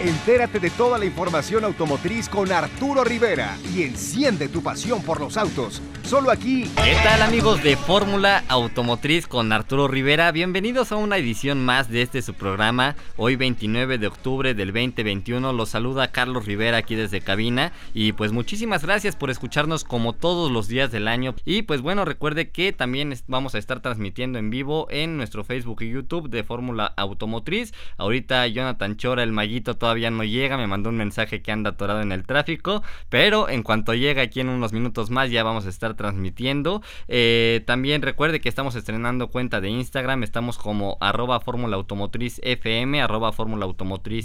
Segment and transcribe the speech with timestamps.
[0.00, 5.36] Entérate de toda la información automotriz con Arturo Rivera y enciende tu pasión por los
[5.36, 5.82] autos.
[6.04, 6.64] Solo aquí.
[6.82, 10.32] ¿Qué tal amigos de Fórmula Automotriz con Arturo Rivera?
[10.32, 12.96] Bienvenidos a una edición más de este su programa.
[13.18, 18.32] Hoy 29 de octubre del 2021 los saluda Carlos Rivera aquí desde cabina y pues
[18.32, 22.72] muchísimas gracias por escucharnos como todos los días del año y pues bueno recuerde que
[22.72, 27.72] también vamos a estar transmitiendo en vivo en nuestro Facebook y YouTube de Fórmula Automotriz.
[27.98, 32.00] Ahorita Jonathan Chora, el maguito, todavía no llega, me mandó un mensaje que anda atorado
[32.00, 35.68] en el tráfico, pero en cuanto llegue aquí en unos minutos más ya vamos a
[35.68, 36.80] estar transmitiendo.
[37.08, 42.40] Eh, también recuerde que estamos estrenando cuenta de Instagram, estamos como arroba Fórmula Automotriz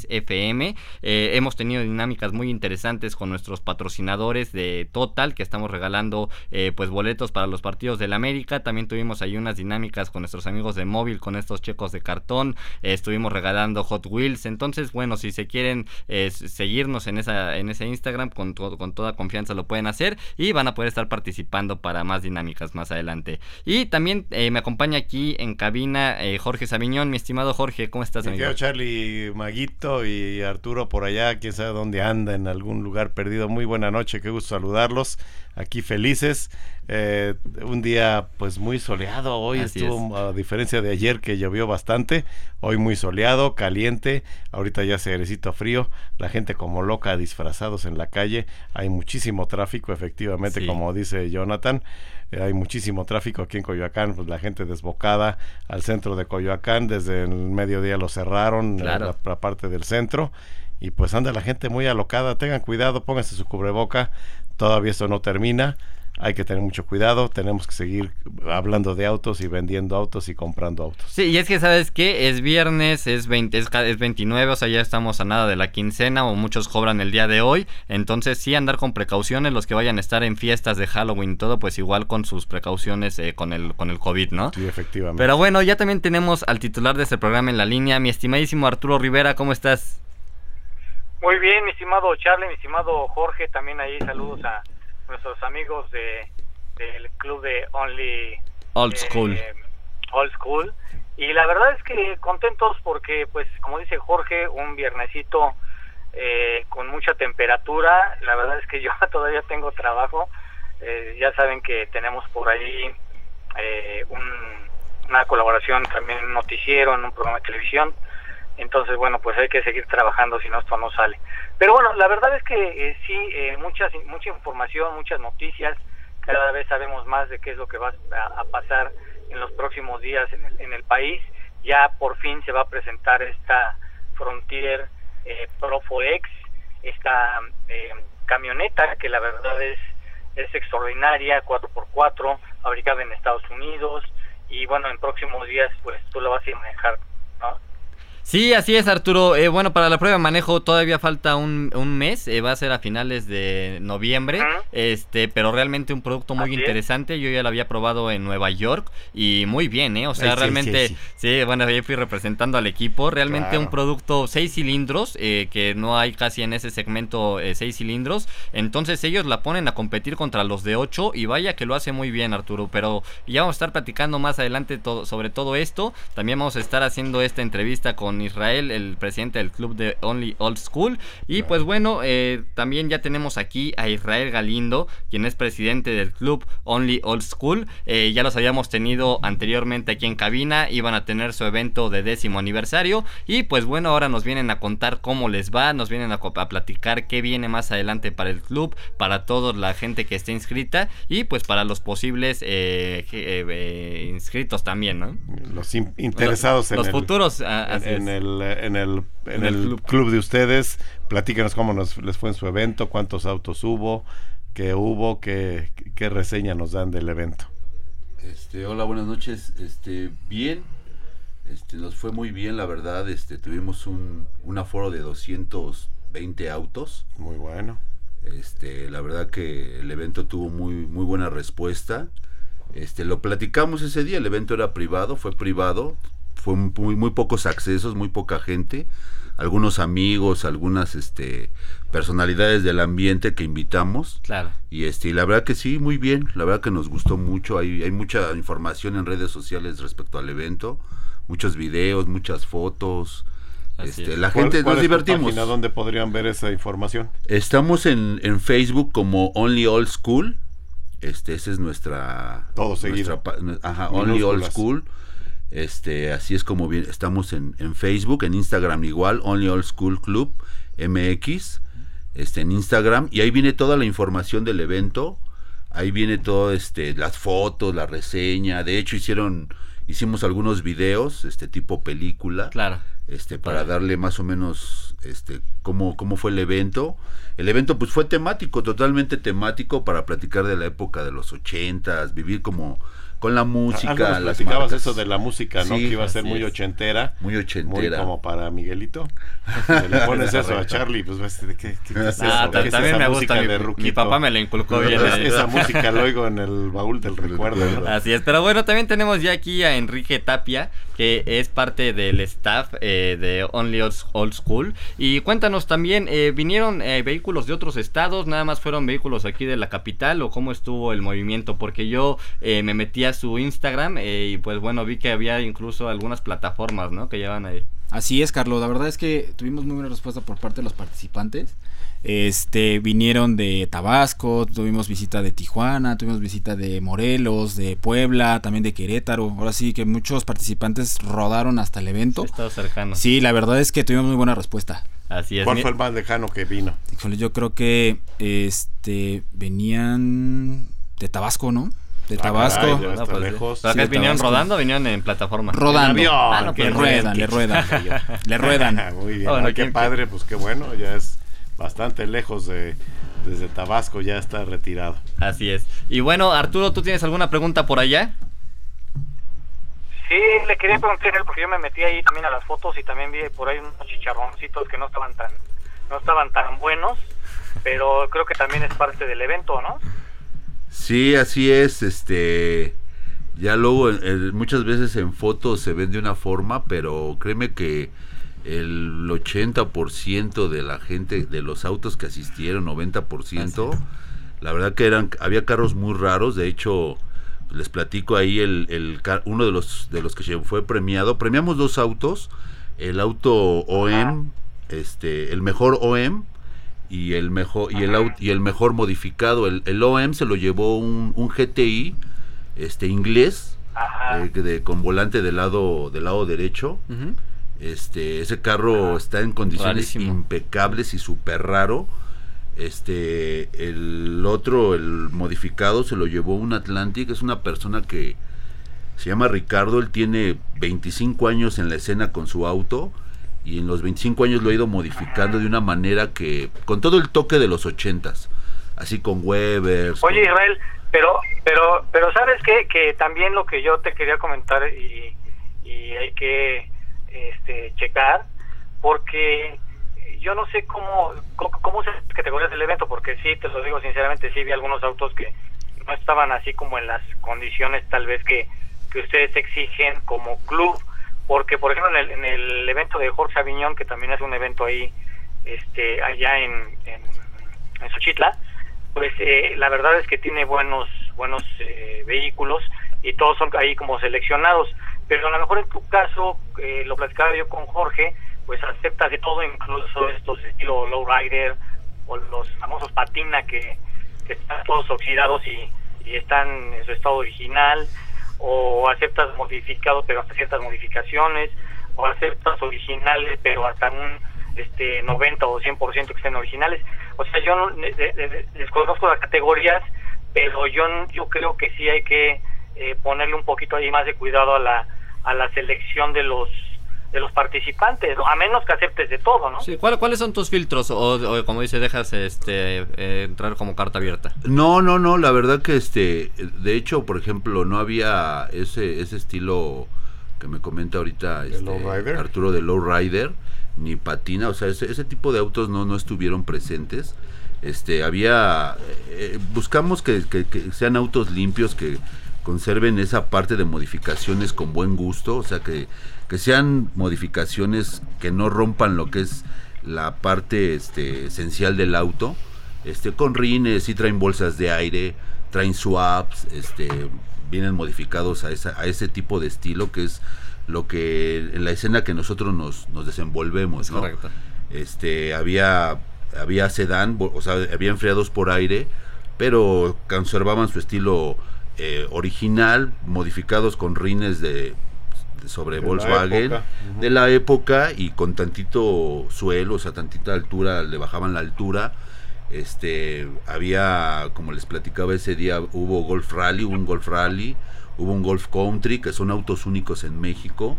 [0.09, 0.75] FM.
[1.01, 6.73] Eh, hemos tenido dinámicas muy interesantes con nuestros patrocinadores de Total, que estamos regalando eh,
[6.75, 8.61] pues boletos para los partidos del América.
[8.61, 12.55] También tuvimos ahí unas dinámicas con nuestros amigos de móvil, con estos checos de cartón.
[12.83, 14.45] estuvimos regalando Hot Wheels.
[14.45, 15.87] Entonces, bueno, si se quieren
[16.29, 20.67] seguirnos en esa en ese Instagram con, con toda confianza lo pueden hacer y van
[20.67, 23.39] a poder estar participando para más dinámicas más adelante.
[23.63, 28.03] Y también eh, me acompaña aquí en cabina eh, Jorge Sabiñón, mi estimado Jorge, ¿cómo
[28.03, 28.51] estás, amigo?
[28.53, 33.47] Charlie, Maguito y Arturo por allá, quién sabe dónde anda, en algún lugar perdido.
[33.47, 35.17] Muy buena noche, qué gusto saludarlos
[35.55, 36.49] aquí felices.
[36.87, 39.59] Eh, un día pues muy soleado, hoy.
[39.59, 42.25] Estuvo a diferencia de ayer que llovió bastante,
[42.59, 45.89] hoy muy soleado, caliente, ahorita ya se airecito frío,
[46.19, 51.83] la gente como loca disfrazados en la calle, hay muchísimo tráfico efectivamente como dice Jonathan,
[52.31, 56.87] eh, hay muchísimo tráfico aquí en Coyoacán, pues la gente desbocada al centro de Coyoacán,
[56.87, 60.31] desde el mediodía lo cerraron, la, la parte del centro.
[60.81, 64.11] Y pues anda la gente muy alocada, tengan cuidado, pónganse su cubreboca,
[64.57, 65.77] todavía esto no termina,
[66.17, 68.11] hay que tener mucho cuidado, tenemos que seguir
[68.49, 71.05] hablando de autos y vendiendo autos y comprando autos.
[71.11, 73.69] Sí, y es que sabes que es viernes, es, 20, es,
[73.99, 77.27] 29, o sea, ya estamos a nada de la quincena o muchos cobran el día
[77.27, 80.87] de hoy, entonces sí andar con precauciones, los que vayan a estar en fiestas de
[80.87, 84.51] Halloween y todo, pues igual con sus precauciones eh, con, el, con el COVID, ¿no?
[84.53, 85.21] Sí, efectivamente.
[85.21, 88.67] Pero bueno, ya también tenemos al titular de este programa en la línea, mi estimadísimo
[88.67, 89.99] Arturo Rivera, ¿cómo estás?
[91.21, 94.61] Muy bien, mi estimado Charlie, mi estimado Jorge, también ahí saludos a
[95.07, 96.29] nuestros amigos de
[96.77, 98.37] del club de Only
[98.73, 99.39] Old eh, School.
[100.11, 100.73] Old School.
[101.17, 105.53] Y la verdad es que contentos porque, pues, como dice Jorge, un viernesito
[106.13, 108.17] eh, con mucha temperatura.
[108.21, 110.29] La verdad es que yo todavía tengo trabajo.
[110.81, 112.93] Eh, ya saben que tenemos por ahí
[115.07, 117.95] una colaboración también en un noticiero, en un programa de televisión.
[118.57, 121.19] Entonces, bueno, pues hay que seguir trabajando, si no, esto no sale.
[121.57, 125.77] Pero bueno, la verdad es que eh, sí, eh, muchas, mucha información, muchas noticias,
[126.25, 128.91] cada vez sabemos más de qué es lo que va a, pasar
[129.29, 131.21] en los próximos días en el, país.
[131.63, 133.77] Ya por fin se va a presentar esta
[134.15, 134.87] Frontier
[135.25, 136.29] eh, Profoex,
[136.83, 137.93] esta eh,
[138.25, 139.79] camioneta que la verdad es,
[140.35, 144.03] es extraordinaria, 4x4, fabricada en Estados Unidos,
[144.49, 146.99] y bueno, en próximos días pues tú lo vas a manejar,
[147.39, 147.59] ¿no?
[148.27, 149.35] Sí, así es, Arturo.
[149.35, 152.27] Eh, bueno, para la prueba de manejo todavía falta un, un mes.
[152.27, 154.41] Eh, va a ser a finales de noviembre.
[154.71, 157.19] Este, pero realmente un producto muy interesante.
[157.19, 160.07] Yo ya lo había probado en Nueva York y muy bien, ¿eh?
[160.07, 163.11] O sea, realmente, sí, bueno, yo fui representando al equipo.
[163.11, 168.27] Realmente un producto seis cilindros, eh, que no hay casi en ese segmento seis cilindros.
[168.53, 171.91] Entonces ellos la ponen a competir contra los de ocho y vaya que lo hace
[171.91, 172.69] muy bien, Arturo.
[172.71, 175.93] Pero ya vamos a estar platicando más adelante todo, sobre todo esto.
[176.15, 180.35] También vamos a estar haciendo esta entrevista con Israel, el presidente del club de Only
[180.37, 180.99] Old School.
[181.27, 186.11] Y pues bueno, eh, también ya tenemos aquí a Israel Galindo, quien es presidente del
[186.11, 187.67] club Only Old School.
[187.85, 192.03] Eh, ya los habíamos tenido anteriormente aquí en cabina, iban a tener su evento de
[192.03, 193.05] décimo aniversario.
[193.27, 197.07] Y pues bueno, ahora nos vienen a contar cómo les va, nos vienen a, platicar
[197.07, 201.23] qué viene más adelante para el club, para toda la gente que esté inscrita y
[201.23, 205.17] pues para los posibles eh, inscritos también, ¿no?
[205.53, 210.11] Los interesados en los futuros en el, en el, en el club.
[210.11, 210.79] de ustedes.
[211.07, 214.05] Platíquenos cómo nos, les fue en su evento, cuántos autos hubo,
[214.53, 217.45] qué hubo, qué, qué reseña nos dan del evento.
[218.21, 219.53] Este, hola, buenas noches.
[219.59, 220.63] Este, bien,
[221.49, 223.07] este, nos fue muy bien, la verdad.
[223.09, 227.05] Este, tuvimos un, un aforo de 220 autos.
[227.17, 227.77] Muy bueno.
[228.23, 232.07] Este, la verdad que el evento tuvo muy, muy buena respuesta.
[232.73, 235.95] Este, lo platicamos ese día, el evento era privado, fue privado,
[236.45, 238.85] fue muy, muy pocos accesos, muy poca gente,
[239.35, 241.49] algunos amigos, algunas este
[241.91, 244.19] personalidades del ambiente que invitamos.
[244.21, 244.51] Claro.
[244.69, 247.57] Y este, y la verdad que sí, muy bien, la verdad que nos gustó mucho,
[247.57, 250.79] hay, hay mucha información en redes sociales respecto al evento,
[251.27, 253.25] muchos videos, muchas fotos,
[253.79, 255.33] Este, la gente nos divertimos.
[255.33, 257.09] ¿Dónde podrían ver esa información?
[257.25, 260.37] Estamos en, en Facebook como Only Old School.
[261.01, 262.47] Este, esa es nuestra.
[262.55, 263.21] Todo seguido.
[263.63, 264.83] ajá, Only Old School.
[265.51, 270.01] Este, así es como bien, estamos en, en, Facebook, en Instagram igual, Only Old School
[270.01, 270.33] Club
[270.77, 271.61] MX,
[272.13, 275.17] este, en Instagram, y ahí viene toda la información del evento,
[275.69, 279.47] ahí viene todo, este, las fotos, la reseña, de hecho hicieron,
[279.87, 282.49] hicimos algunos videos, este, tipo película.
[282.49, 286.97] Claro este para darle más o menos este cómo, cómo fue el evento.
[287.37, 292.13] El evento pues fue temático, totalmente temático para platicar de la época de los ochentas,
[292.13, 292.79] vivir como
[293.25, 293.95] con la música.
[293.95, 295.77] las platicabas eso de la música, ¿no?
[295.77, 297.15] que iba a ser muy ochentera.
[297.21, 297.97] Muy ochentera.
[297.97, 299.07] Muy como para Miguelito.
[299.89, 302.69] le pones eso a Charlie, pues ves, ¿qué, qué, es ah, eso?
[302.69, 303.41] también me gusta.
[303.41, 303.47] Mi,
[303.83, 305.01] mi, papá me la inculcó bien.
[305.23, 307.87] esa música lo oigo en el baúl del recuerdo.
[307.87, 312.19] Así es, pero bueno, también tenemos ya aquí a Enrique Tapia, que es parte del
[312.21, 314.73] staff eh, de Only Old School.
[314.97, 318.27] Y cuéntanos también, eh, ¿vinieron eh, vehículos de otros estados?
[318.27, 320.21] ¿Nada más fueron vehículos aquí de la capital?
[320.21, 321.57] ¿O cómo estuvo el movimiento?
[321.57, 326.21] Porque yo me metí a su Instagram y pues bueno, vi que había incluso algunas
[326.21, 327.09] plataformas, ¿no?
[327.09, 327.63] Que llevan ahí.
[327.91, 328.61] Así es, Carlos.
[328.61, 331.55] La verdad es que tuvimos muy buena respuesta por parte de los participantes.
[332.03, 338.63] Este, vinieron de Tabasco, tuvimos visita de Tijuana, tuvimos visita de Morelos, de Puebla, también
[338.63, 339.33] de Querétaro.
[339.37, 342.25] Ahora sí que muchos participantes rodaron hasta el evento.
[342.27, 342.95] Sí, cercano.
[342.95, 344.83] Sí, la verdad es que tuvimos muy buena respuesta.
[345.09, 345.45] Así es.
[345.45, 346.75] ¿Cuál fue el más lejano que vino?
[347.17, 350.67] yo creo que este venían
[350.99, 351.69] de Tabasco, ¿no?
[352.09, 352.79] De ah, Tabasco.
[352.79, 353.61] pues, lejos.
[353.89, 355.51] vinieron rodando o vinieron en plataforma?
[355.51, 356.01] Rodando.
[356.11, 357.65] Ah, no, le, ruedan, le ruedan,
[358.25, 358.95] le ruedan.
[358.95, 359.29] Muy bien.
[359.29, 361.17] Bueno, qué padre, pues qué bueno, ya es
[361.57, 362.75] bastante lejos de
[363.25, 364.97] desde Tabasco, ya está retirado.
[365.19, 365.65] Así es.
[365.89, 368.13] Y bueno, Arturo, ¿tú tienes alguna pregunta por allá?
[370.07, 373.11] Sí, le quería preguntar porque yo me metí ahí también a las fotos y también
[373.11, 375.31] vi por ahí unos chicharroncitos que no estaban tan
[375.89, 376.97] no estaban tan buenos,
[377.63, 379.79] pero creo que también es parte del evento, ¿no?
[380.77, 382.75] Sí, así es, este
[383.37, 383.91] ya luego
[384.33, 387.89] muchas veces en fotos se ven de una forma, pero créeme que
[388.43, 393.77] el 80% de la gente, de los autos que asistieron, 90%,
[394.41, 396.97] la verdad que eran, había carros muy raros, de hecho,
[397.49, 401.77] les platico ahí el, el uno de los de los que fue premiado, premiamos dos
[401.79, 402.29] autos,
[402.77, 404.29] el auto OM,
[404.69, 406.25] este, el mejor OM
[406.89, 410.77] y el mejor y el y el mejor modificado, el, el OM se lo llevó
[410.77, 411.95] un, un GTI
[412.55, 413.57] este inglés
[414.13, 416.79] eh, de, con volante del lado del lado derecho.
[417.59, 421.87] Este, ese carro está en condiciones impecables y súper raro.
[422.57, 427.09] Este, el otro, el modificado, se lo llevó un Atlantic.
[427.09, 428.15] Es una persona que
[428.97, 429.79] se llama Ricardo.
[429.79, 432.91] Él tiene 25 años en la escena con su auto.
[433.45, 436.97] Y en los 25 años lo ha ido modificando de una manera que, con todo
[436.97, 438.27] el toque de los 80s.
[438.75, 439.93] Así con Weber.
[440.01, 440.59] Oye, Israel,
[440.91, 442.67] pero, pero, pero ¿sabes qué?
[442.67, 445.15] Que también lo que yo te quería comentar y,
[445.63, 446.69] y hay que
[447.09, 448.25] este, checar,
[448.81, 449.59] porque
[450.19, 454.31] yo no sé cómo, cómo, se categorías del evento, porque sí, te lo digo sinceramente,
[454.33, 455.33] sí vi algunos autos que
[455.85, 458.47] no estaban así como en las condiciones tal vez que,
[458.91, 460.79] que ustedes exigen como club,
[461.27, 464.33] porque por ejemplo en el, en el evento de Jorge Aviñón, que también es un
[464.33, 464.91] evento ahí,
[465.45, 466.53] este, allá en,
[466.85, 467.01] en,
[467.81, 467.89] en
[468.95, 472.63] pues eh, la verdad es que tiene buenos, buenos eh, vehículos
[473.03, 474.69] y todos son ahí como seleccionados.
[475.09, 478.15] Pero a lo mejor en tu caso, eh, lo platicaba yo con Jorge,
[478.45, 481.55] pues aceptas de todo, incluso estos estilo lowrider
[482.07, 483.77] o los famosos patina que,
[484.29, 485.69] están todos oxidados y,
[486.05, 487.87] están en su estado original,
[488.39, 491.51] o aceptas modificados pero hasta ciertas modificaciones,
[491.95, 494.19] o aceptas originales pero hasta un
[494.55, 496.81] este 90 o 100% que estén originales.
[497.17, 497.75] O sea, yo no,
[498.53, 499.83] desconozco las categorías,
[500.33, 502.41] pero yo yo creo que sí hay que
[502.75, 504.87] eh, ponerle un poquito ahí más de cuidado a la
[505.23, 506.49] a la selección de los
[507.11, 509.61] de los participantes, a menos que aceptes de todo, ¿no?
[509.61, 510.91] Sí, ¿cuáles son tus filtros?
[510.91, 514.33] O, como dice, dejas este eh, entrar como carta abierta.
[514.43, 519.15] No, no, no, la verdad que este, de hecho, por ejemplo, no había ese, ese
[519.15, 519.87] estilo
[520.39, 523.31] que me comenta ahorita este, Arturo de Lowrider,
[523.77, 527.15] ni patina, o sea, ese, ese tipo de autos no, no estuvieron presentes.
[527.61, 528.75] Este, había,
[529.09, 531.97] eh, buscamos que, que sean autos limpios, que
[532.43, 535.87] conserven esa parte de modificaciones con buen gusto, o sea, que,
[536.27, 539.43] que sean modificaciones que no rompan lo que es
[539.83, 542.35] la parte este, esencial del auto,
[542.83, 545.15] este, con rines, y traen bolsas de aire,
[545.51, 546.89] traen swaps, este,
[547.51, 550.21] vienen modificados a, esa, a ese tipo de estilo que es
[550.67, 553.99] lo que en la escena que nosotros nos, nos desenvolvemos, ¿no?
[553.99, 554.29] Correcto.
[554.71, 555.99] Este, había
[556.37, 558.87] había sedán, o sea, había enfriados por aire,
[559.37, 561.37] pero conservaban su estilo
[561.77, 564.75] eh, original, modificados con rines de
[565.45, 566.51] sobre De la Volkswagen
[566.99, 571.93] de la época y con tantito suelo, o sea, tantita altura, le bajaban la altura.
[572.49, 577.55] Este, había, como les platicaba ese día, hubo Golf Rally, hubo un Golf Rally,
[577.97, 580.77] hubo un Golf Country, que son autos únicos en México.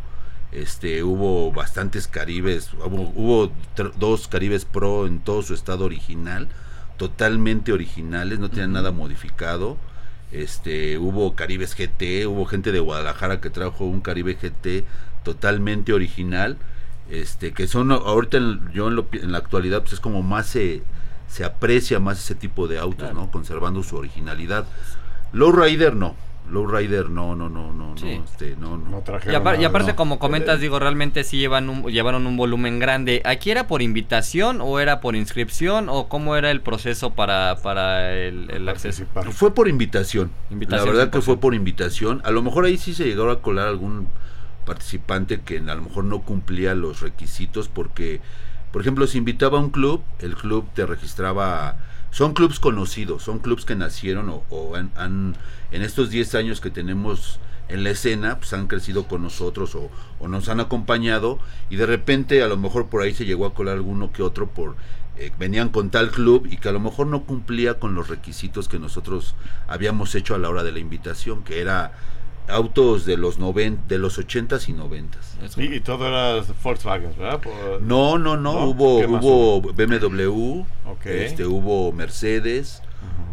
[0.52, 3.52] Este, hubo bastantes Caribes, hubo, hubo
[3.98, 6.48] dos Caribes Pro en todo su estado original,
[6.96, 9.76] totalmente originales, no tenían nada modificado.
[10.33, 14.85] Este, hubo Caribes GT, hubo gente de Guadalajara que trajo un Caribe GT
[15.25, 16.56] totalmente original.
[17.11, 20.47] Este, que son ahorita en- yo en, lo en la actualidad pues es como más
[20.47, 20.83] se,
[21.28, 23.30] se aprecia más ese tipo de autos, ¿no?
[23.30, 24.66] Conservando su originalidad.
[25.33, 26.16] Lowrider no.
[26.50, 28.18] Lowrider no, no, no, no, Sí.
[28.18, 28.88] no, este, no, no.
[28.90, 29.96] No Y, aparte, ¿no?
[29.96, 33.22] como comentas, digo, realmente sí llevan un, llevaron un volumen grande.
[33.24, 38.12] ¿Aquí era por invitación o era por inscripción o cómo era el proceso para, para
[38.14, 39.04] el, el acceso?
[39.32, 40.30] Fue por invitación.
[40.50, 41.22] Invitación la verdad que 100%.
[41.22, 42.20] fue por invitación.
[42.24, 44.08] A lo mejor ahí sí se llegó a colar algún
[44.64, 48.20] participante que a lo mejor no cumplía los requisitos porque,
[48.72, 51.76] por ejemplo, si invitaba a un club, el club te registraba...
[52.16, 55.37] Son clubs conocidos, son clubs que nacieron o, han-
[55.70, 59.90] en estos 10 años que tenemos en la escena, pues han crecido con nosotros o,
[60.18, 63.52] o nos han acompañado y de repente a lo mejor por ahí se llegó a
[63.52, 64.76] colar alguno que otro por
[65.18, 68.66] eh, venían con tal club y que a lo mejor no cumplía con los requisitos
[68.68, 69.35] que nosotros
[69.68, 71.92] habíamos hecho a la hora de la invitación, que era
[72.48, 75.44] autos de los noven, de los 80s y 90s.
[75.44, 75.60] Eso.
[75.60, 77.40] Y, y todo era Volkswagen, ¿verdad?
[77.40, 78.64] Por- No, no, no, ¿No?
[78.66, 81.06] hubo ¿Qué más hubo BMW, Ok.
[81.06, 82.82] este hubo Mercedes,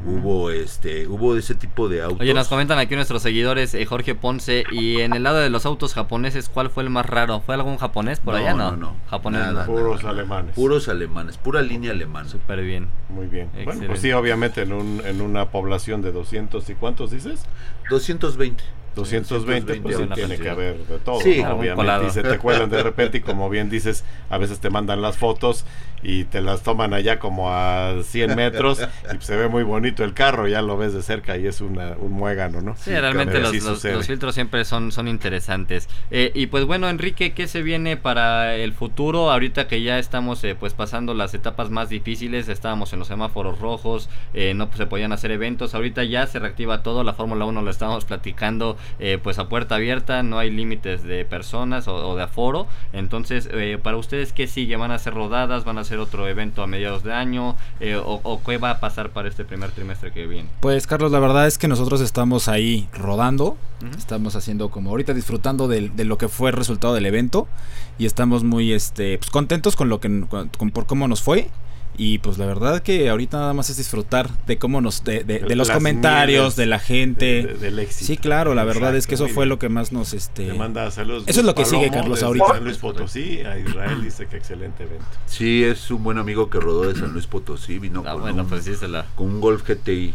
[0.06, 2.20] hubo este hubo ese tipo de autos.
[2.20, 5.66] Oye, nos comentan aquí nuestros seguidores, eh, Jorge Ponce, y en el lado de los
[5.66, 7.40] autos japoneses, ¿cuál fue el más raro?
[7.40, 8.54] ¿Fue algún japonés por No, allá?
[8.54, 8.96] No, no, no.
[9.10, 9.72] Japonés Nada, no.
[9.74, 10.56] Puros alemanes.
[10.56, 12.28] Puros alemanes, pura línea alemana.
[12.28, 12.88] Súper bien.
[13.10, 13.50] Muy bien.
[13.64, 17.46] Bueno, pues sí, obviamente en, un, en una población de 200 y cuántos dices?
[17.90, 18.64] 220.
[18.96, 21.42] 220, pues sí, buena tiene que haber de todo, Sí.
[21.42, 25.02] obviamente, y se te cuelan de repente y como bien dices, a veces te mandan
[25.02, 25.66] las fotos
[26.04, 28.82] y te las toman allá como a 100 metros
[29.14, 31.94] y se ve muy bonito el carro, ya lo ves de cerca y es una,
[31.98, 32.76] un muégano, ¿no?
[32.78, 35.88] Sí, realmente los, los- filtros siempre son, son interesantes.
[36.12, 39.32] Eh, y pues bueno, Enrique, ¿qué se viene para el futuro?
[39.32, 43.60] Ahorita que ya estamos eh, pues pasando las etapas más difíciles, estábamos en los semáforos
[43.60, 47.62] rojos, eh, no se podían hacer eventos, ahorita ya se reactiva todo, la Fórmula 1
[47.62, 52.16] lo estábamos platicando eh, pues a puerta abierta, no hay límites de personas o, o
[52.16, 54.76] de aforo, entonces eh, para ustedes, ¿qué sigue?
[54.76, 55.64] ¿Van a ser rodadas?
[55.64, 57.56] ¿Van a hacer otro evento a mediados de año?
[57.80, 60.50] Eh, o, ¿O qué va a pasar para este primer trimestre que viene?
[60.60, 63.98] Pues Carlos, la verdad es que nosotros estamos ahí rodando, Ujú.
[63.98, 67.48] estamos haciendo como ahorita disfrutando del- de, lo que fue el resultado del evento
[67.98, 71.50] y estamos muy este pues, contentos con lo que con- con- por cómo nos fue
[71.98, 75.40] y pues la verdad que ahorita nada más es disfrutar de cómo nos de, de-
[75.40, 77.26] de los Las comentarios de la gente.
[77.26, 78.06] de- de- del éxito.
[78.06, 80.90] sí, claro, la verdad es que eso fue lo que más nos este Te manda
[80.92, 81.24] saludos.
[81.28, 82.48] Eso es lo que sigue, Carlos, ahorita.
[82.48, 85.06] San Luis Potosí, a Israel dice que excelente evento.
[85.28, 88.44] Sí, es un buen amigo que rodó de San Luis Potosí, vino Ah, con, bueno,
[88.44, 89.06] un, pues sí, se la...
[89.16, 90.14] con un Golf GTI.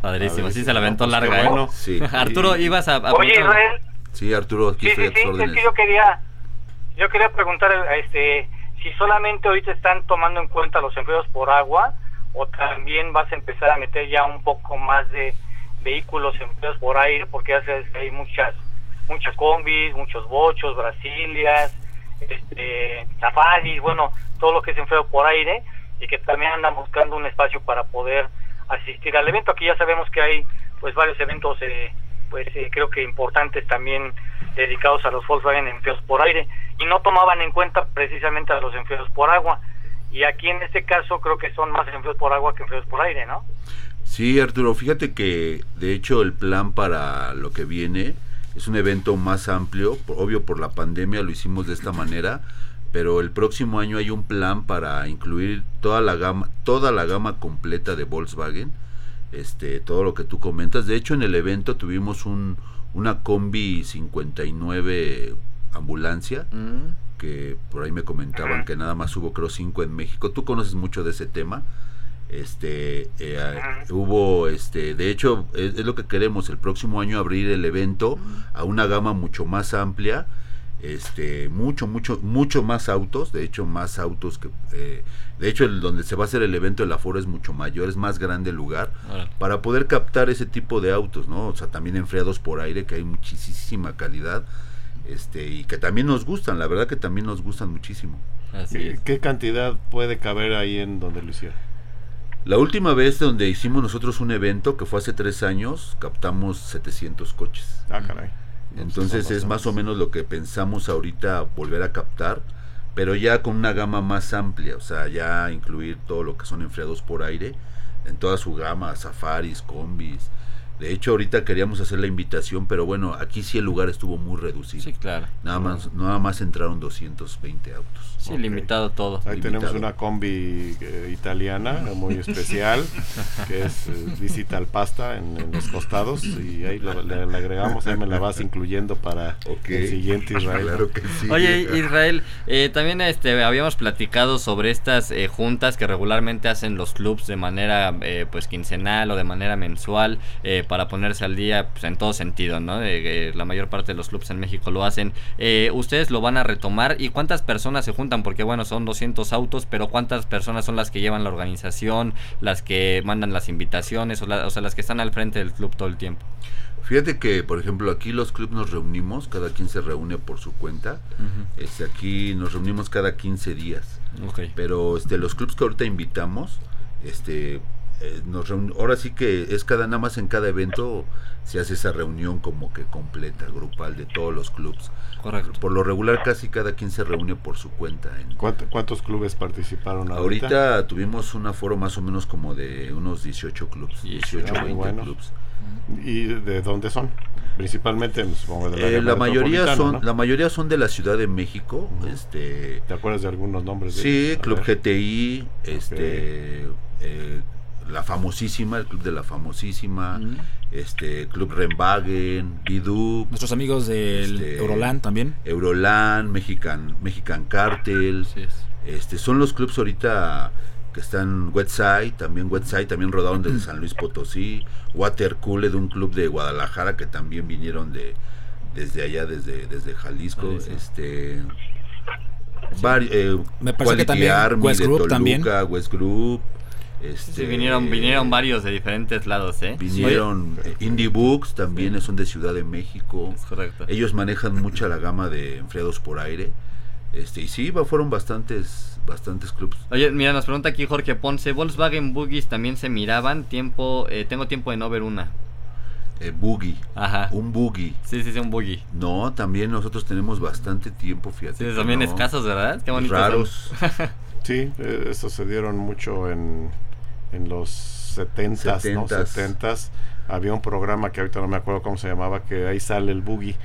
[0.00, 1.48] Padrísimo, sí Padrísimo, se la aventó pues larga, ¿eh?
[1.48, 1.68] bueno.
[1.72, 2.00] Sí.
[2.12, 2.96] Arturo, Y- ibas a...
[2.96, 3.80] a Oye, Israel,
[4.12, 5.54] Sí, Arturo, aquí sí, estoy sí, a tus sí, es órdenes.
[5.56, 6.20] que yo quería,
[6.98, 7.70] yo quería preguntar,
[8.04, 8.48] este,
[8.82, 11.94] si solamente ahorita están tomando en cuenta los empleos por agua
[12.34, 15.34] o también vas a empezar a meter ya un poco más de
[15.82, 18.54] vehículos empleos por aire, porque ya sabes que hay muchas,
[19.08, 21.76] muchas combis, muchos bochos, brasilias,
[22.20, 25.62] este, safaris, bueno, todo lo que es empleo por aire
[26.00, 28.26] y que también andan buscando un espacio para poder
[28.68, 29.52] asistir al evento.
[29.52, 30.46] Aquí ya sabemos que hay
[30.80, 31.92] pues varios eventos eh,
[32.30, 34.12] pues eh, creo que importantes también
[34.56, 36.48] dedicados a los Volkswagen empleos por aire
[36.82, 39.60] y no tomaban en cuenta precisamente a los empleos por agua
[40.10, 43.00] y aquí en este caso creo que son más empleos por agua que empleos por
[43.00, 43.44] aire, ¿no?
[44.04, 48.14] Sí, Arturo, fíjate que de hecho el plan para lo que viene
[48.56, 52.40] es un evento más amplio, obvio por la pandemia lo hicimos de esta manera,
[52.90, 57.38] pero el próximo año hay un plan para incluir toda la gama, toda la gama
[57.38, 58.72] completa de Volkswagen,
[59.30, 60.86] este, todo lo que tú comentas.
[60.86, 62.58] De hecho, en el evento tuvimos un
[62.94, 65.34] una combi 59
[65.72, 70.30] ambulancia Mm, que por ahí me comentaban que nada más hubo creo cinco en México.
[70.32, 71.62] Tú conoces mucho de ese tema.
[72.28, 73.84] Este eh, Ajá.
[73.90, 78.18] hubo este de hecho es, es lo que queremos el próximo año abrir el evento
[78.54, 80.26] a una gama mucho más amplia
[80.80, 85.04] este mucho mucho mucho más autos de hecho más autos que eh,
[85.38, 87.88] de hecho el donde se va a hacer el evento el aforo es mucho mayor
[87.90, 88.92] es más grande el lugar
[89.38, 91.48] para poder captar ese tipo de autos, ¿no?
[91.48, 94.44] O sea, también enfriados por aire, que hay muchísima calidad.
[95.04, 98.18] Este y que también nos gustan, la verdad que también nos gustan muchísimo.
[98.52, 99.00] Así ¿Qué, es.
[99.04, 101.58] qué cantidad puede caber ahí en donde lo hicieron?
[102.44, 107.32] La última vez donde hicimos nosotros un evento, que fue hace tres años, captamos 700
[107.34, 107.86] coches.
[107.88, 108.30] Ah, caray.
[108.76, 112.42] Entonces Son es más o menos lo que pensamos ahorita volver a captar,
[112.94, 116.62] pero ya con una gama más amplia, o sea, ya incluir todo lo que son
[116.62, 117.54] enfriados por aire
[118.04, 120.30] en toda su gama, safaris, combis.
[120.82, 124.40] De hecho, ahorita queríamos hacer la invitación, pero bueno, aquí sí el lugar estuvo muy
[124.40, 124.82] reducido.
[124.82, 125.26] Sí, claro.
[125.44, 128.02] Nada más, nada más entraron 220 autos.
[128.18, 129.20] Sí, limitado todo.
[129.24, 132.84] Ahí tenemos una combi eh, italiana muy especial
[133.48, 137.36] que es eh, visita al pasta en, en los costados y ahí lo- le, le
[137.36, 139.36] agregamos, ahí me la vas incluyendo para
[139.68, 140.66] el siguiente Israel.
[140.66, 141.28] Claro que sí.
[141.30, 146.92] Oye, Israel, eh, también este, habíamos platicado sobre estas eh, juntas que regularmente hacen los
[146.92, 151.68] clubs de manera eh, pues quincenal o de manera mensual eh, para ponerse al día
[151.70, 152.80] pues, en todo sentido, ¿no?
[152.80, 155.12] Eh, eh, la mayor parte de los clubs en México lo hacen.
[155.36, 156.96] Eh, ¿Ustedes lo van a retomar?
[156.98, 158.22] ¿Y cuántas personas se juntan?
[158.22, 162.62] Porque bueno, son 200 autos, pero ¿cuántas personas son las que llevan la organización, las
[162.62, 165.76] que mandan las invitaciones o, la- o sea, las que están al frente del club
[165.76, 166.24] todo el tiempo?
[166.84, 170.52] Fíjate que, por ejemplo, aquí los clubes nos reunimos, cada quien se reúne por su
[170.54, 171.00] cuenta.
[171.58, 174.00] Este, aquí nos reunimos cada 15 días.
[174.56, 176.60] Pero este, los clubes que ahorita invitamos,
[177.04, 177.60] este,
[178.02, 181.04] eh, nos reun- ahora sí que es cada nada más en cada evento
[181.44, 184.90] se hace esa reunión como que completa, grupal de todos los clubes.
[185.22, 185.58] Correcto.
[185.60, 188.10] Por lo regular casi cada quien se reúne por su cuenta.
[188.20, 190.46] en- ¿Cuánto- ¿Cuántos clubes participaron ahorita?
[190.46, 194.74] Ahorita tuvimos un aforo más o menos como de unos 18 clubes, 18 Ah, 20
[194.74, 195.02] bueno.
[195.02, 195.32] clubes.
[196.04, 197.10] ¿Y de dónde son?
[197.56, 200.02] Principalmente, supongo, del Eh, área la mayoría son ¿no?
[200.02, 203.94] la mayoría son de la Ciudad de México, este ¿Te acuerdas de algunos nombres?
[203.96, 204.34] de Sí?
[204.38, 204.78] A Club ver.
[204.78, 206.66] GTI, este,
[207.00, 207.40] eh,
[207.90, 210.20] la famosísima, el club de la famosísima,
[210.70, 215.34] este, Club Renwagen, Bidu, Nuestros amigos del Este- Euroland también.
[215.44, 218.52] Euroland, Mexican, Mexican Cartel, es.
[218.86, 220.52] este, son los clubs ahorita
[220.94, 224.64] que están Westside, también Westside, también rodaron desde San Luis Potosí,
[224.94, 228.14] Watercool de un club de Guadalajara que también vinieron de
[228.74, 230.70] desde allá, desde, desde Jalisco, Ahí sí.
[230.74, 231.42] este
[232.80, 235.42] vari- eh, Me parece que también Army West de Group Toluca, también.
[235.68, 236.40] West Group,
[237.02, 239.76] este, Sí, vinieron, vinieron varios de diferentes lados, ¿eh?
[239.78, 243.32] Vinieron eh, Indie Books, también son de Ciudad de México.
[243.34, 243.84] Es correcto.
[243.88, 246.52] Ellos manejan mucha la gama de enfriados por aire.
[247.12, 249.76] Este, y sí, fueron bastantes, bastantes clubs.
[249.90, 254.46] Oye, mira, nos pregunta aquí Jorge Ponce, Volkswagen Buggies también se miraban, tiempo, eh, tengo
[254.48, 255.30] tiempo de no ver una.
[256.20, 257.28] Eh, boogie, Ajá.
[257.32, 257.94] un boogie.
[258.04, 258.80] Sí, sí, sí, un buggy.
[258.92, 261.58] No, también nosotros tenemos bastante tiempo, fíjate.
[261.58, 262.02] Sí, no.
[262.02, 262.80] escasos, ¿verdad?
[262.82, 263.30] Qué bonitos son.
[263.30, 263.72] Raros.
[264.42, 266.70] Sí, eh, estos se dieron mucho en,
[267.32, 267.68] en los
[268.16, 269.06] 70s, ¿no?
[269.08, 269.58] 70s.
[269.58, 269.88] 70s.
[270.28, 273.22] Había un programa que ahorita no me acuerdo cómo se llamaba, que ahí sale el
[273.22, 273.56] boogie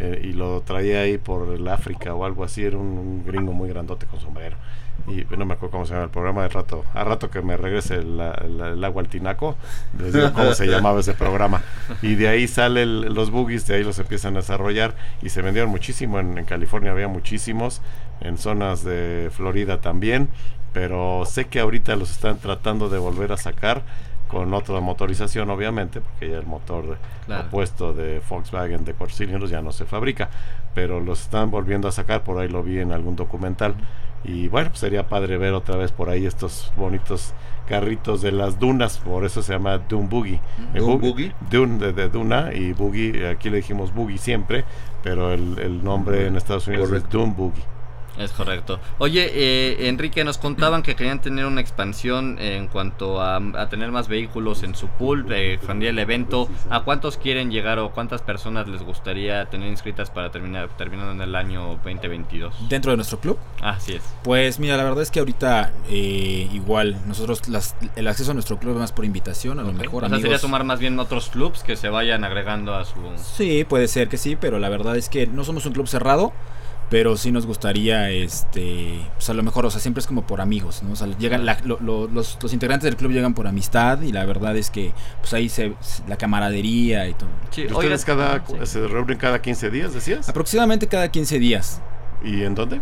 [0.00, 2.64] eh, y lo traía ahí por el África o algo así.
[2.64, 4.56] Era un, un gringo muy grandote con sombrero.
[5.08, 6.42] Y no me acuerdo cómo se llama el programa.
[6.42, 9.56] De rato, a rato que me regrese el, el- el agua al tinaco,
[9.98, 11.62] les digo cómo se llamaba ese programa.
[12.00, 15.70] Y de ahí salen los boogies, de ahí los empiezan a desarrollar y se vendieron
[15.70, 16.18] muchísimo.
[16.18, 17.82] En, en California había muchísimos,
[18.20, 20.30] en zonas de Florida también
[20.76, 23.82] pero sé que ahorita los están tratando de volver a sacar
[24.28, 27.46] con otra motorización obviamente porque ya el motor Claro.
[27.48, 30.28] opuesto de Volkswagen de cuatro cilindros ya no se fabrica
[30.74, 33.74] pero los están volviendo a sacar por ahí lo vi en algún documental
[34.22, 37.32] y bueno pues sería padre ver otra vez por ahí estos bonitos
[37.66, 40.40] carritos de las dunas por eso se llama Dune Boogie
[40.74, 41.32] ¿Dune Boogie?
[41.50, 44.64] Dune de, de Duna y Boogie aquí le dijimos Boogie siempre
[45.02, 47.08] pero el, el nombre en Estados Unidos Correcto.
[47.08, 47.64] es Dune Boogie
[48.18, 48.80] Es correcto.
[48.98, 53.90] Oye, eh, Enrique, nos contaban que querían tener una expansión en cuanto a, a tener
[53.92, 56.48] más vehículos en su pool, eh, expandir el evento.
[56.70, 61.20] ¿A cuántos quieren llegar o cuántas personas les gustaría tener inscritas para terminar terminando en
[61.20, 62.68] el año 2022?
[62.68, 63.38] Dentro de nuestro club.
[63.60, 64.02] Así es.
[64.22, 68.58] Pues mira, la verdad es que ahorita eh, igual nosotros las- el acceso a nuestro
[68.58, 71.28] club es más por invitación, a lo mejor o sea, sería sumar más bien otros
[71.28, 72.94] clubs que se vayan agregando a su...
[73.16, 76.32] Sí, puede ser que sí, pero la verdad es que no somos un club cerrado,
[76.88, 80.40] pero sí nos gustaría, este, pues a lo mejor, o sea, siempre es como por
[80.40, 80.92] amigos, ¿no?
[80.92, 84.12] O sea, llegan la- lo- lo- los, los integrantes del club llegan por amistad y
[84.12, 85.74] la verdad es que, pues ahí se,
[86.06, 87.28] la camaradería y todo.
[87.50, 88.54] Sí, ¿Y ¿Ustedes cada, sí.
[88.64, 90.28] se reúnen cada 15 días, decías?
[90.28, 91.80] Aproximadamente cada 15 días,
[92.24, 92.80] ¿Y en dónde?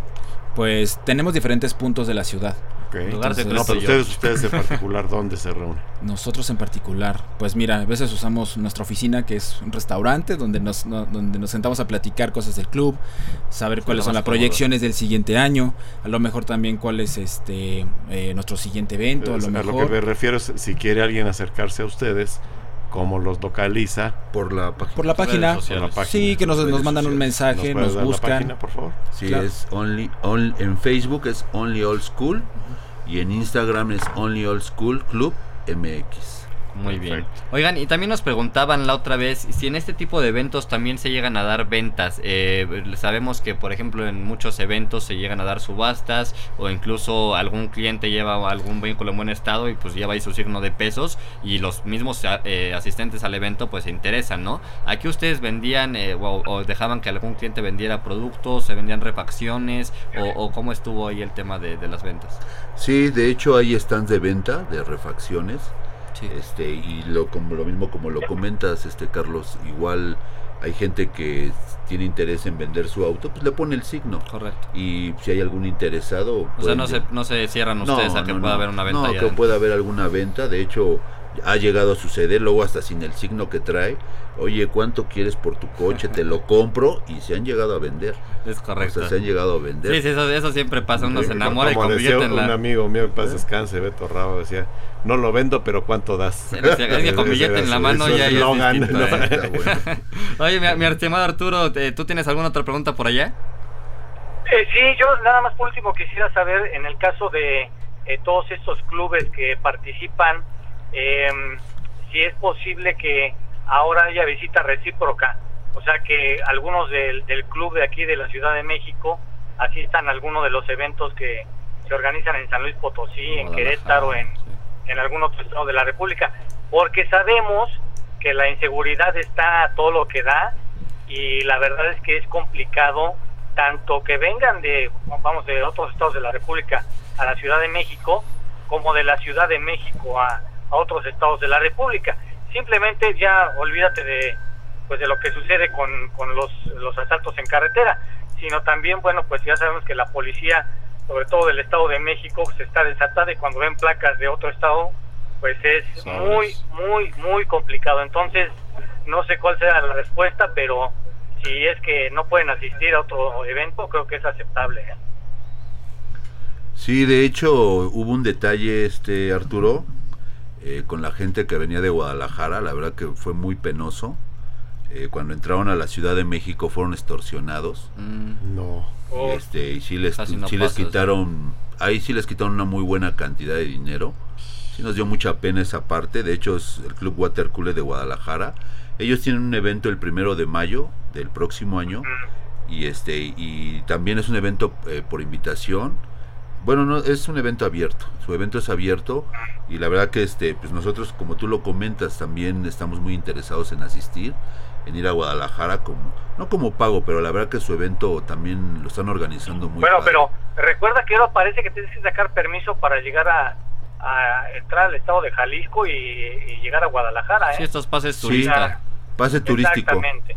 [0.55, 2.55] pues tenemos diferentes puntos de la ciudad.
[3.03, 5.77] Lugar Entonces- No, pero ustedes, ustedes en particular, ¿dónde se reúnen?
[6.01, 10.59] Nosotros en particular, pues mira, a veces usamos nuestra oficina que es un restaurante donde
[10.59, 12.95] nos, no- donde nos sentamos a platicar cosas del club,
[13.49, 14.37] saber cuáles son las cómodo.
[14.37, 19.33] proyecciones del siguiente año, a lo mejor también cuál es este eh, nuestro siguiente evento,
[19.33, 19.85] a lo a lo mejor.
[19.87, 22.39] que me refiero es si quiere alguien acercarse a ustedes,
[22.91, 24.13] cómo los localiza.
[24.31, 24.95] Por la página.
[24.95, 25.47] Por la página.
[25.51, 25.81] Redes sociales.
[25.81, 26.11] Por la página.
[26.25, 28.29] Sí, que nos, nos mandan un mensaje, puedes nos dar la buscan.
[28.31, 28.91] página, por favor?
[29.11, 29.43] Sí, Claro.
[29.43, 32.41] es only, on- en Facebook es Only Old School
[33.07, 35.33] y en Instagram es Only Old School Club
[35.67, 36.44] MX.
[36.75, 37.25] Muy bien.
[37.51, 40.97] Oigan, y también nos preguntaban la otra vez si en este tipo de eventos también
[40.97, 42.19] se llegan a dar ventas.
[42.23, 47.35] Eh, sabemos que, por ejemplo, en muchos eventos se llegan a dar subastas o incluso
[47.35, 50.71] algún cliente lleva algún vehículo en buen estado y pues lleva ahí su signo de
[50.71, 54.59] pesos y los mismos eh, asistentes al evento pues se interesan, ¿no?
[54.85, 59.93] Aquí ustedes vendían eh, o, o dejaban que algún cliente vendiera productos, se vendían refacciones
[60.17, 62.37] o, o cómo estuvo ahí el tema de, de las ventas.
[62.75, 65.61] Sí, de hecho hay stands de venta de refacciones.
[66.19, 66.29] Sí.
[66.37, 70.17] Este, y lo, como, lo mismo como lo comentas, este Carlos, igual
[70.61, 71.51] hay gente que
[71.87, 74.19] tiene interés en vender su auto, pues le pone el signo.
[74.29, 74.67] Correcto.
[74.73, 76.49] Y si hay algún interesado...
[76.57, 78.99] O sea, no se, no se cierran ustedes a que no, pueda haber una venta
[79.01, 79.35] No, que adentro.
[79.35, 80.47] pueda haber alguna venta.
[80.47, 80.99] De hecho,
[81.43, 83.97] ha llegado a suceder, luego hasta sin el signo que trae.
[84.37, 86.07] Oye, ¿cuánto quieres por tu coche?
[86.09, 88.15] Te lo compro y se han llegado a vender.
[88.45, 88.99] Es O correcto.
[88.99, 89.93] sea, se han llegado a vender.
[89.95, 92.39] Sí, sí, eso, eso siempre pasa, uno Sí, se enamora y como decía convierte en
[92.41, 92.53] un la...
[92.53, 94.67] amigo mío, en paz descanse, Beto Rabo, decía,
[95.05, 96.51] no lo vendo, pero ¿cuánto das?
[96.51, 99.15] Decía, que con billete en la mano ya, es ya es eslogan, distinto, ¿no?
[99.15, 99.51] ¿eh?
[99.53, 100.01] Bueno.
[100.39, 103.33] Oye, mi, mi estimado Arturo, eh, ¿tú tienes alguna otra pregunta por allá?
[104.51, 107.63] Eh, sí, yo nada más por último quisiera saber, en el caso de
[108.05, 110.43] eh, todos estos clubes que participan,
[110.95, 111.27] eh,
[112.11, 113.35] si es posible que
[113.67, 115.37] ahora haya visita recíproca,
[115.73, 119.19] o sea que algunos del, del club de aquí de la Ciudad de México
[119.57, 121.45] asistan a alguno de los eventos que
[121.85, 124.31] se organizan en San Luis Potosí, en Querétaro, en,
[124.87, 126.31] en algún otro estado de la República,
[126.71, 127.69] porque sabemos
[128.21, 130.53] que la inseguridad está a todo lo que da
[131.07, 133.15] y la verdad es que es complicado
[133.53, 136.85] tanto que vengan de vamos de otros estados de la República
[137.17, 138.23] a la Ciudad de México
[138.67, 142.17] como de la Ciudad de México a, a otros estados de la República.
[142.51, 144.37] Simplemente ya olvídate de
[144.87, 147.99] pues de lo que sucede con, con los, los asaltos en carretera,
[148.39, 150.69] sino también bueno pues ya sabemos que la policía
[151.07, 154.49] sobre todo del estado de México se está desatada y cuando ven placas de otro
[154.49, 154.91] estado
[155.39, 158.01] pues es muy muy muy complicado.
[158.01, 158.51] Entonces
[159.05, 160.91] no sé cuál sea la respuesta, pero
[161.43, 164.81] si es que no pueden asistir a otro evento, creo que es aceptable.
[164.81, 164.95] ¿eh?
[166.73, 169.85] Sí, de hecho hubo un detalle, este Arturo,
[170.67, 174.17] eh, con la gente que venía de Guadalajara, la verdad que fue muy penoso.
[174.89, 177.89] Eh, cuando entraron a la Ciudad de México fueron extorsionados.
[177.97, 178.85] Mm, No.
[179.11, 180.83] O- Este, y sí les, no sí les sí.
[180.85, 184.13] quitaron, ahí sí les quitaron una muy buena cantidad de dinero.
[184.75, 186.23] Sí nos dio mucha pena esa parte.
[186.23, 188.55] De hecho, es el Club Watercooler de Guadalajara.
[188.97, 192.01] Ellos tienen un evento el primero de mayo del próximo año.
[192.01, 195.93] Mm, y este y también es un evento eh, por invitación
[196.65, 199.25] bueno no es un evento abierto su evento es abierto
[199.69, 203.71] y la verdad que este pues nosotros como tú lo comentas también estamos muy interesados
[203.71, 204.33] en asistir
[204.85, 208.81] en ir a Guadalajara como no como pago pero la verdad que su evento también
[208.81, 210.11] lo están organizando muy bueno, padre.
[210.11, 213.57] pero recuerda que ahora parece que tienes que sacar permiso para llegar a,
[213.99, 217.51] a entrar al estado de Jalisco y, y llegar a Guadalajara.
[217.51, 217.55] ¿eh?
[217.57, 218.27] sí, estos pases Sí.
[218.27, 218.77] turistas.
[219.17, 220.35] pase turístico Exactamente.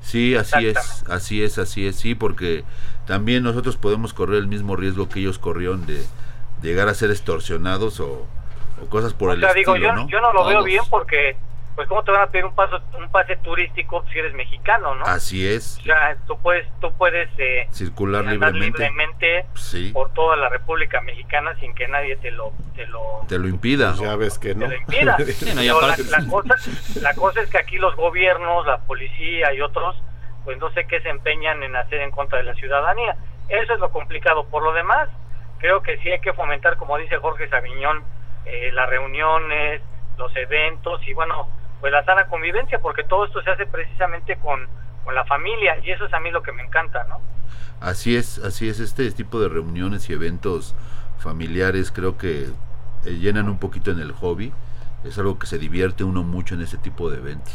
[0.00, 2.64] Sí, así es, así es, así es, sí, porque
[3.06, 7.10] también nosotros podemos correr el mismo riesgo que ellos corrieron de, de llegar a ser
[7.10, 8.26] extorsionados o,
[8.82, 10.08] o cosas por o el sea, digo, estilo, yo ¿no?
[10.08, 11.36] yo no lo veo bien porque,
[11.78, 15.04] pues, ¿cómo te van a pedir un, paso, un pase turístico si eres mexicano, no?
[15.04, 20.12] Así es, O sea, tú puedes, tú puedes eh, circular andar libremente, libremente sí, por
[20.12, 23.90] toda la República Mexicana sin que nadie te lo, te lo, te lo impida.
[23.90, 24.66] Pues ya ves que te no.
[24.66, 25.16] lo impida.
[25.28, 26.56] Sí, no, la cosa,
[27.00, 29.94] la cosa es que aquí los gobiernos, la policía y otros,
[30.42, 33.16] pues no sé qué se empeñan en hacer en contra de la ciudadanía.
[33.48, 34.48] Eso es lo complicado.
[34.48, 35.10] Por lo demás,
[35.58, 38.02] creo que sí hay que fomentar, como dice Jorge Sabiñón,
[38.46, 39.80] eh, las reuniones,
[40.16, 41.48] los eventos y bueno,
[41.80, 44.66] pues la sana convivencia, porque todo esto se hace precisamente con,
[45.04, 47.20] con la familia y eso es a mí lo que me encanta, ¿no?
[47.80, 50.74] Así es, así es, este tipo de reuniones y eventos
[51.18, 52.48] familiares creo que
[53.04, 54.52] eh, llenan un poquito en el hobby,
[55.04, 57.54] es algo que se divierte uno mucho en ese tipo de eventos.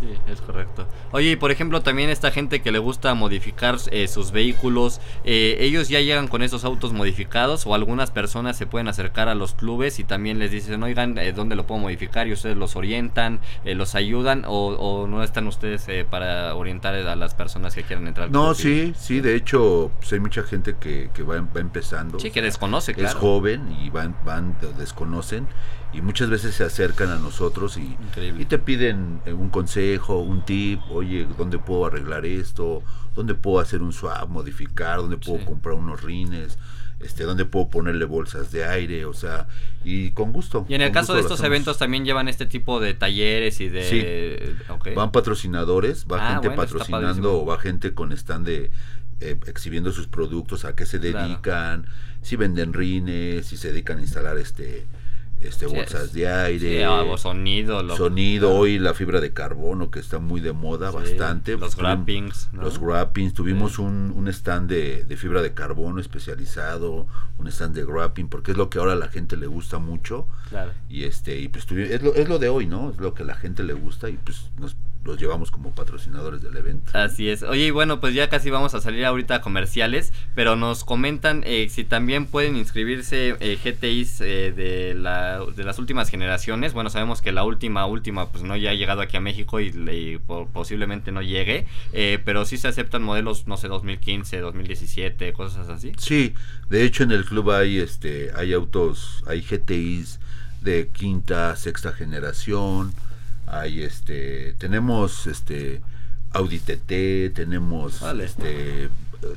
[0.00, 0.86] Sí, es correcto.
[1.12, 5.56] Oye, y por ejemplo, también esta gente que le gusta modificar eh, sus vehículos, eh,
[5.60, 9.54] ¿ellos ya llegan con esos autos modificados o algunas personas se pueden acercar a los
[9.54, 12.28] clubes y también les dicen, oigan, eh, ¿dónde lo puedo modificar?
[12.28, 16.94] Y ustedes los orientan, eh, los ayudan o, o no están ustedes eh, para orientar
[16.94, 20.76] a las personas que quieren entrar No, sí, sí, de hecho, pues hay mucha gente
[20.78, 22.18] que, que va, va empezando.
[22.18, 23.18] Sí, que desconoce, es claro.
[23.18, 25.48] joven y van, van, desconocen
[25.92, 27.96] y muchas veces se acercan a nosotros y,
[28.44, 32.82] te piden eh, un consejo, un tip, oye, ¿dónde puedo arreglar esto?
[33.14, 34.98] ¿Dónde puedo hacer un swap, modificar?
[34.98, 35.44] ¿Dónde puedo Sí.
[35.44, 36.58] comprar unos rines?
[37.00, 39.46] este, dónde puedo ponerle bolsas de aire, o sea,
[39.84, 40.66] y con gusto.
[40.68, 43.84] Y en el caso de estos eventos también llevan este tipo de talleres y de...
[43.84, 44.92] Sí.
[44.96, 48.70] Van patrocinadores, va Ah, gente bueno, patrocinando o va gente con stand de
[49.20, 51.28] eh, exhibiendo sus productos, a qué se Claro.
[51.28, 51.86] dedican,
[52.22, 54.84] si venden rines, si se dedican a instalar este
[55.40, 57.82] este Sí, bolsas de aire, Sí, algo, sonido.
[57.82, 58.60] lo- sonido, claro.
[58.60, 61.52] hoy la fibra de carbono que está muy de moda Sí, bastante.
[61.56, 62.48] Los Tuvimos- wrappings.
[62.52, 62.62] ¿no?
[62.62, 67.06] Los wrappings, tuvimos un, un stand de, de fibra de carbono especializado,
[67.38, 70.26] un stand de wrapping, porque es lo que ahora a la gente le gusta mucho.
[70.48, 70.72] Claro.
[70.88, 72.90] Y este, y pues es lo, es lo de hoy, ¿no?
[72.90, 76.42] Es lo que a la gente le gusta y pues nos los llevamos como patrocinadores
[76.42, 76.90] del evento.
[76.92, 77.42] Así es.
[77.42, 81.42] Oye, y bueno, pues ya casi vamos a salir ahorita a comerciales, pero nos comentan
[81.46, 86.74] eh, si también pueden inscribirse eh, GTIs eh, de, la, de las últimas generaciones.
[86.74, 89.72] Bueno, sabemos que la última, última, pues no ya ha llegado aquí a México y,
[89.72, 94.40] le- y po- posiblemente no llegue, eh, pero sí se aceptan modelos, no sé, 2015,
[94.40, 95.92] 2017, cosas así.
[95.96, 96.34] Sí,
[96.68, 100.20] de hecho en el club hay este hay autos, hay GTIs
[100.60, 102.92] de quinta, sexta generación,
[103.50, 105.80] hay este tenemos este
[106.32, 108.24] Audi TT, tenemos Vale.
[108.24, 108.88] este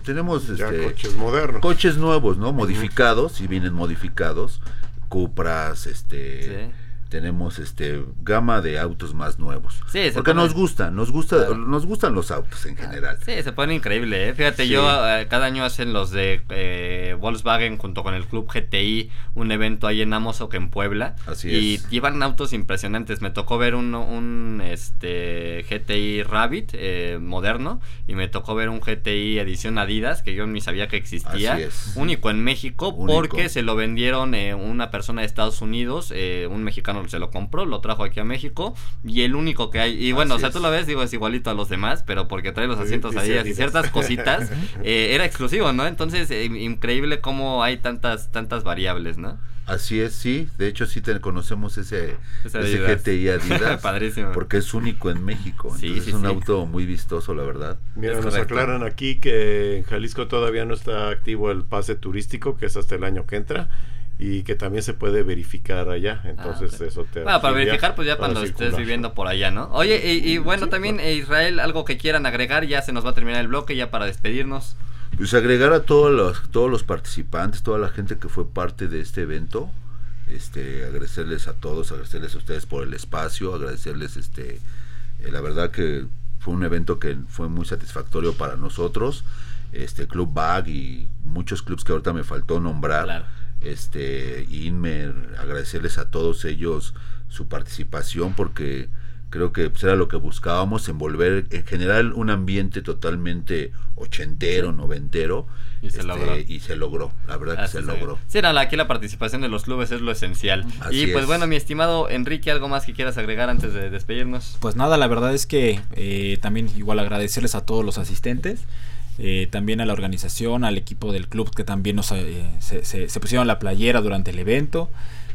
[0.04, 1.62] tenemos Ya este coches modernos.
[1.62, 2.54] coches nuevos, ¿no?
[2.54, 4.62] Modificados, si vienen modificados,
[5.10, 6.71] Cupras, este Sí.
[7.12, 9.76] Tenemos este gama de autos más nuevos.
[9.91, 11.56] Sí, porque pone- nos gustan, nos gusta Claro.
[11.58, 13.17] nos gustan los autos en general.
[13.24, 14.34] Sí, se pone increíble, ¿eh?
[14.34, 14.69] Fíjate, Sí.
[14.69, 19.52] yo eh, cada año hacen los de eh, Volkswagen junto con el Club GTI un
[19.52, 21.15] evento ahí en Amozoc en Puebla.
[21.28, 21.89] Así y es.
[21.89, 23.21] llevan autos impresionantes.
[23.21, 28.80] Me tocó ver un, un este, GTI Rabbit eh, moderno y me tocó ver un
[28.80, 31.56] GTI edición Adidas que yo ni sabía que existía.
[31.56, 31.91] Así es.
[31.95, 33.13] Único en México Único.
[33.13, 37.30] porque se lo vendieron eh, una persona de Estados Unidos, eh, un mexicano se lo
[37.32, 40.04] compró, lo trajo aquí a México y el único que hay.
[40.04, 40.56] Y bueno, Así o sea, es.
[40.56, 43.46] tú lo ves, digo, es igualito a los demás, pero porque trae los asientos Adidas
[43.48, 44.52] y ciertas cositas,
[44.84, 45.88] eh, era exclusivo, ¿no?
[45.88, 49.38] Entonces, eh, increíble cómo hay tantas, tantas variables, ¿no?
[49.68, 50.50] Así es, sí.
[50.58, 52.60] De hecho, sí te conocemos ese, Ese.
[52.80, 53.82] GTI Adidas.
[53.82, 54.32] Padrísimo.
[54.34, 55.70] Porque es único en México.
[55.80, 56.28] Sí, Entonces sí, es un sí.
[56.28, 57.78] auto muy vistoso, la verdad.
[57.96, 58.56] Mira, Es nos correcto.
[58.56, 62.96] aclaran aquí que en Jalisco todavía no está activo el pase turístico, que es hasta
[62.96, 63.70] el año que entra,
[64.24, 66.22] y que también se puede verificar allá.
[66.26, 66.82] Entonces, Ah, ok.
[66.88, 67.24] eso te.
[67.24, 68.80] Bueno, para verificar, pues ya para cuando estés circular.
[68.80, 69.68] viviendo por allá, ¿no?
[69.72, 73.10] Oye, y, y bueno, también eh, Israel, algo que quieran agregar, ya se nos va
[73.10, 74.76] a terminar el bloque, ya para despedirnos.
[75.18, 79.02] Pues agregar a todos los, todos los participantes, toda la gente que fue parte de
[79.02, 79.70] este evento,
[80.30, 84.60] este, agradecerles a todos, agradecerles a ustedes por el espacio, agradecerles, este,
[85.20, 86.06] eh, la verdad que
[86.40, 89.24] fue un evento que fue muy satisfactorio para nosotros,
[89.74, 93.26] este Club Bag y muchos clubs que ahorita me faltó nombrar, Claro.
[93.62, 96.93] Este, Inmer, agradecerles a todos ellos
[97.30, 98.89] su participación porque
[99.30, 105.47] creo que pues, era lo que buscábamos, envolver, en general un ambiente totalmente ochentero, noventero,
[105.82, 106.38] Y se este, logró.
[106.38, 108.19] y se logró, la verdad que se es, logró.
[108.28, 110.65] Sí, era la- aquí la participación de los clubes es lo esencial.
[110.82, 111.28] Así y pues es.
[111.28, 114.58] bueno, mi estimado Enrique, ¿algo más que quieras agregar antes de despedirnos?
[114.60, 118.65] Pues nada, la verdad es que eh, también igual agradecerles a todos los asistentes,
[119.24, 123.08] eh, también a la organización, al equipo del club que también nos eh, se, se-
[123.08, 124.90] se pusieron la playera durante el evento.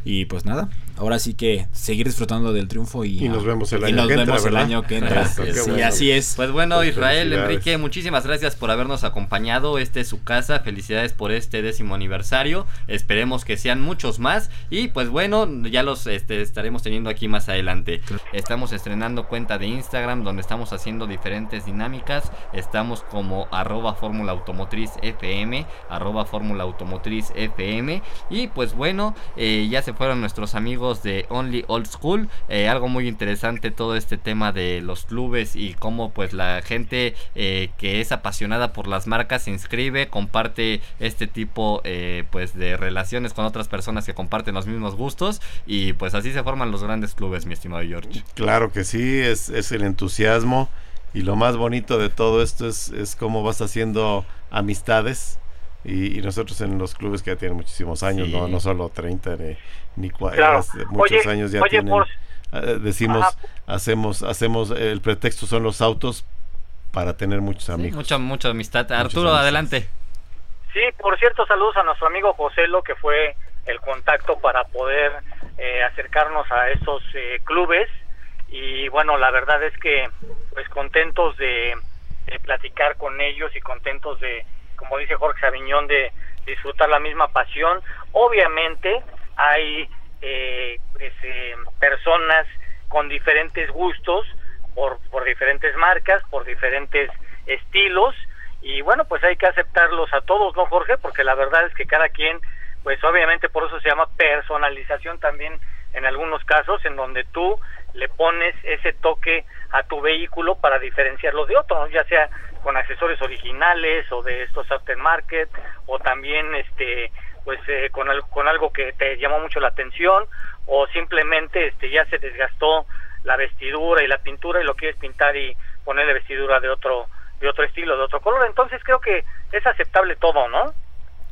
[0.05, 3.82] Y pues nada, ahora sí que seguir disfrutando del triunfo y, Y nos vemos el
[3.82, 4.66] y año nos que entra, vemos el ¿verdad?
[4.66, 5.20] año que entra.
[5.22, 5.66] Así es.
[5.66, 5.87] Bueno.
[5.87, 6.35] así es.
[6.37, 7.32] Pues bueno, Pues Israel.
[7.32, 9.78] Enrique, muchísimas gracias por habernos acompañado.
[9.78, 10.61] Este es su casa.
[10.61, 12.66] Felicidades por este décimo aniversario.
[12.88, 14.50] Esperemos que sean muchos más.
[14.70, 18.00] Y pues bueno, ya los este, estaremos teniendo aquí más adelante.
[18.32, 22.32] Estamos estrenando cuenta de Instagram donde estamos haciendo diferentes dinámicas.
[22.52, 28.02] Estamos como arroba Fórmula Automotriz FM, arroba Fórmula Automotriz FM.
[28.30, 32.29] Y pues bueno, eh, ya se fueron nuestros amigos de Only Old School.
[32.49, 37.14] Eh, algo muy interesante todo este tema de los clubes y cómo pues la gente
[37.35, 42.77] eh, que es apasionada por las marcas se inscribe, comparte este tipo eh, pues de
[42.77, 46.83] relaciones con otras personas que comparten los mismos gustos y pues así se forman los
[46.83, 48.22] grandes clubes, mi estimado George.
[48.35, 50.68] Claro que sí, es, es el entusiasmo.
[51.14, 55.38] Y lo más bonito de todo esto es, es cómo vas haciendo amistades.
[55.85, 58.33] Y, y nosotros en los clubes que ya tienen muchísimos años, Sí.
[58.35, 59.57] no, no solo 30 ni,
[59.96, 60.62] ni Claro.
[60.90, 61.90] muchos Oye, años ya oye, tienen.
[61.90, 62.06] por-
[62.52, 63.37] eh, decimos, Ajá.
[63.66, 66.24] hacemos, hacemos, el pretexto son los autos
[66.92, 67.96] para tener muchos Sí, amigos.
[67.96, 68.90] mucha, mucha amistad.
[68.92, 69.88] Arturo, adelante.
[70.72, 73.35] Sí, por cierto, saludos a nuestro amigo Joselo, que fue
[73.66, 75.12] el contacto para poder
[75.59, 77.88] eh, acercarnos a estos eh, clubes.
[78.48, 80.09] Y bueno, la verdad es que,
[80.52, 81.74] pues contentos de,
[82.26, 84.44] de platicar con ellos y contentos de,
[84.76, 86.12] como dice Jorge Sabiñón, de
[86.46, 87.80] disfrutar la misma pasión.
[88.12, 89.02] Obviamente
[89.37, 89.88] hay
[90.22, 92.46] eh, pues, eh, personas
[92.88, 94.27] con diferentes gustos,
[94.75, 97.11] por, por diferentes marcas, por diferentes
[97.46, 98.14] estilos,
[98.62, 100.99] y bueno, pues hay que aceptarlos a todos, ¿no, Jorge?
[100.99, 102.40] Porque la verdad es que cada quien,
[102.83, 105.61] pues obviamente por eso se llama personalización también
[105.92, 107.59] en algunos casos, en donde tú
[107.94, 112.29] le pones ese toque a tu vehículo para diferenciarlo de otro, ya sea
[112.62, 115.49] con accesorios originales o de estos aftermarket
[115.87, 117.12] o también este
[117.46, 120.26] pues eh, con, con algo que te llamó mucho la atención
[120.66, 122.87] o simplemente este ya se desgastó
[123.22, 127.06] la vestidura y la pintura y lo quieres pintar y ponerle vestidura de otro
[127.38, 128.46] de otro estilo, de otro color.
[128.46, 130.72] Entonces creo que es aceptable todo, ¿no?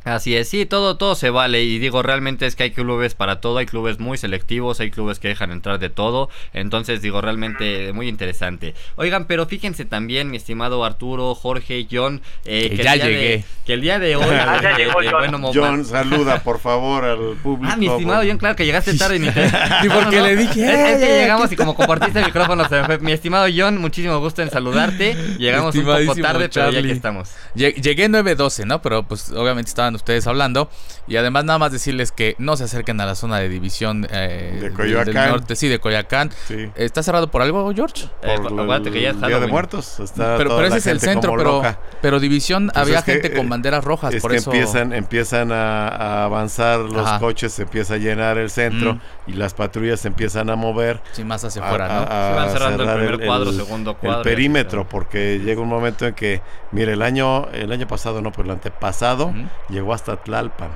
[0.05, 3.41] Así es, sí, todo, todo se vale y digo, realmente es que hay clubes para
[3.41, 7.91] todo, hay clubes muy selectivos, hay clubes que dejan entrar de todo, entonces digo, realmente
[7.95, 8.75] muy interesante.
[8.97, 13.45] Oigan, pero fíjense también, mi estimado Arturo, Jorge, John, eh, que, ya llegué.
[13.65, 17.73] que el día de hoy, ah, eh, eh, bueno, John, saluda por favor al público.
[17.73, 19.19] Ah, mi estimado John, claro que llegaste tarde.
[19.19, 19.49] ni te...
[19.83, 20.93] sí, porque le dije.
[20.93, 22.99] Es, que llegamos y como compartiste el micrófono, se fue.
[22.99, 25.15] Mi estimado John, muchísimo gusto en saludarte.
[25.39, 27.31] Llegamos un poco tarde, pero ya aquí estamos.
[27.55, 28.83] Llegué 9.12, ¿no?
[28.83, 30.69] Pero pues obviamente estaban ustedes hablando.
[31.07, 34.59] Y además nada más decirles que no se acerquen a la zona de división eh,
[34.61, 35.15] de Coyoacán.
[35.15, 36.31] Del norte, sí, de Coyoacán.
[36.75, 38.09] ¿Está cerrado por algo, George?
[38.23, 40.01] Eh, por que ya está Día de Muertos.
[40.01, 41.63] Está pero, pero ese es el centro, pero,
[42.01, 44.15] pero división pues había gente con banderas rojas.
[44.15, 44.51] Es por que eso...
[44.53, 49.01] empiezan, empiezan a, avanzar los coches, se empieza a llenar el centro mm.
[49.27, 51.01] y las patrullas se empiezan a mover.
[51.13, 52.01] Sí, más hacia afuera, ¿no?
[52.05, 54.21] se van cerrando el primer cuadro, segundo cuadro.
[54.21, 56.41] El perímetro, porque llega un momento en que,
[56.73, 59.33] mire, el año, el año pasado, no, pues el antepasado,
[59.69, 60.71] llegó hasta Tlalpan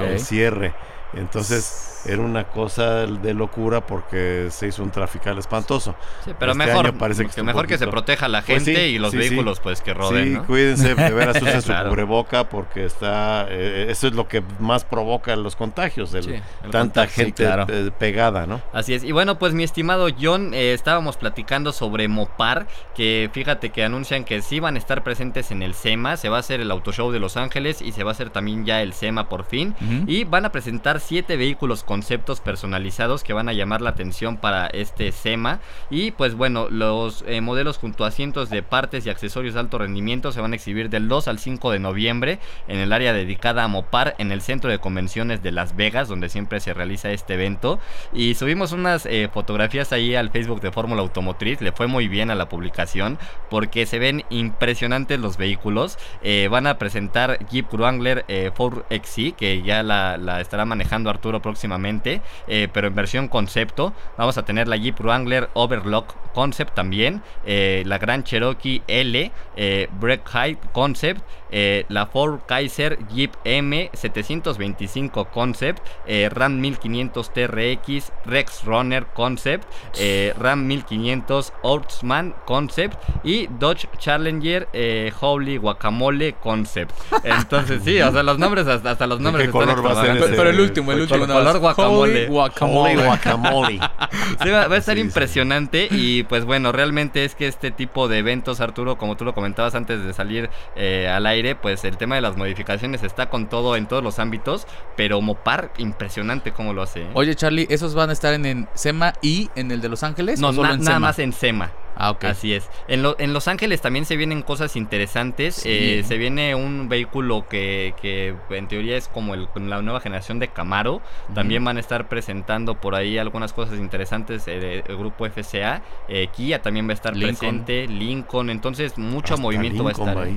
[0.00, 0.74] el cierre.
[1.12, 5.94] Entonces era una cosa de locura porque se hizo un trafical espantoso.
[6.38, 9.60] pero este mejor, parece que, mejor que se proteja la pues gente y los vehículos
[9.60, 10.34] pues que roden.
[10.34, 14.84] Sí, cuídense, de veras usen su cubreboca porque está, eh, eso es lo que más
[14.84, 17.48] provoca los contagios, el, tanta gente
[17.98, 18.60] pegada, ¿no?
[18.72, 19.04] Así es.
[19.04, 24.24] Y bueno, pues mi estimado John, eh, estábamos platicando sobre Mopar, que fíjate que anuncian
[24.24, 26.92] que sí van a estar presentes en el SEMA, se va a hacer el Auto
[26.92, 29.74] Show de Los Ángeles y se va a hacer también ya el SEMA por fin.
[30.06, 34.36] Y van a presentar siete vehículos con conceptos personalizados que van a llamar la atención
[34.36, 35.60] para este SEMA.
[35.90, 39.78] Y pues bueno, los eh, modelos junto a cientos de partes y accesorios de alto
[39.78, 43.62] rendimiento se van a exhibir del 2 al 5 de noviembre en el área dedicada
[43.62, 47.34] a Mopar en el centro de convenciones de Las Vegas, donde siempre se realiza este
[47.34, 47.78] evento.
[48.12, 51.60] Y subimos unas eh, fotografías ahí al Facebook de Fórmula Automotriz.
[51.60, 55.96] Le fue muy bien a la publicación porque se ven impresionantes los vehículos.
[56.24, 62.68] Eh, van a presentar Jeep Wrangler 4XC, que ya la estará manejando Arturo próximamente eh,
[62.72, 63.92] pero en versión concepto.
[64.16, 69.88] Vamos a tener la Jeep Wrangler Overlock Concept también, eh, la Grand Cherokee L, eh,
[70.00, 71.22] Break Height Concept,
[71.56, 75.86] eh, la Ford Kaiser Jeep M 725 Concept,
[76.30, 79.64] Ram 1500 TRX, Rex Runner Concept,
[80.36, 84.68] Ram 1500 Ortsman Concept y Dodge Challenger
[85.20, 86.92] Holy Guacamole Concept.
[87.22, 89.68] Entonces sí, o sea, los nombres hasta, los nombres están
[90.36, 91.26] Pero el último, el último.
[91.26, 92.26] Color guacamole.
[92.26, 92.96] Guacamole.
[92.96, 93.78] guacamole.
[94.52, 98.96] va, a estar impresionante y pues bueno, realmente es que este tipo de eventos, Arturo,
[98.96, 102.36] como tú lo comentabas antes de salir eh, al aire, pues el tema de las
[102.38, 107.02] modificaciones está con todo en todos los ámbitos, pero Mopar, impresionante cómo lo hace.
[107.02, 107.10] ¿eh?
[107.12, 110.40] Oye, Charlie, ¿esos van a estar en, en SEMA y en el de Los Ángeles?
[110.40, 111.72] No, nada más en SEMA.
[111.96, 112.24] Ah, ok.
[112.24, 112.68] Así es.
[112.88, 115.62] En, en Los Ángeles también se vienen cosas interesantes.
[115.64, 120.38] Eh, se viene un vehículo que, que, en teoría es como el, la nueva generación
[120.38, 121.00] de Camaro.
[121.34, 125.82] También van a estar presentando por ahí algunas cosas interesantes eh, el grupo FCA.
[126.08, 127.86] Eh, Kia también va a estar presente.
[127.86, 128.50] Lincoln.
[128.50, 130.28] Entonces, mucho movimiento va a estar.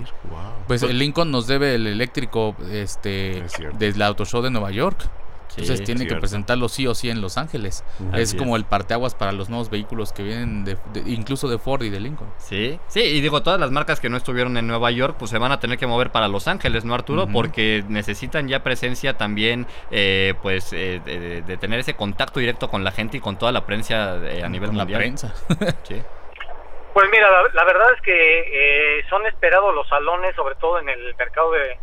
[0.68, 3.44] Pues el Lincoln nos debe el eléctrico este,
[3.78, 5.10] desde el Auto Show de Nueva York.
[5.58, 7.84] Entonces tiene que presentarlo sí o sí en Los Ángeles.
[8.14, 11.90] es como el parteaguas para los nuevos vehículos que vienen de, incluso de Ford y
[11.90, 12.32] de Lincoln.
[12.38, 15.38] Sí, sí, y digo, todas las marcas que no estuvieron en Nueva York, pues se
[15.38, 17.28] van a tener que mover para Los Ángeles, ¿no, Arturo?
[17.28, 22.92] Porque necesitan ya presencia también, eh, pues, eh, de, tener ese contacto directo con la
[22.92, 24.92] gente y con toda la prensa eh, a nivel mundial.
[24.92, 25.34] La prensa.
[25.84, 26.02] sí.
[26.94, 31.52] Pues mira, la, verdad es que son esperados los salones, sobre todo en el mercado
[31.52, 31.78] de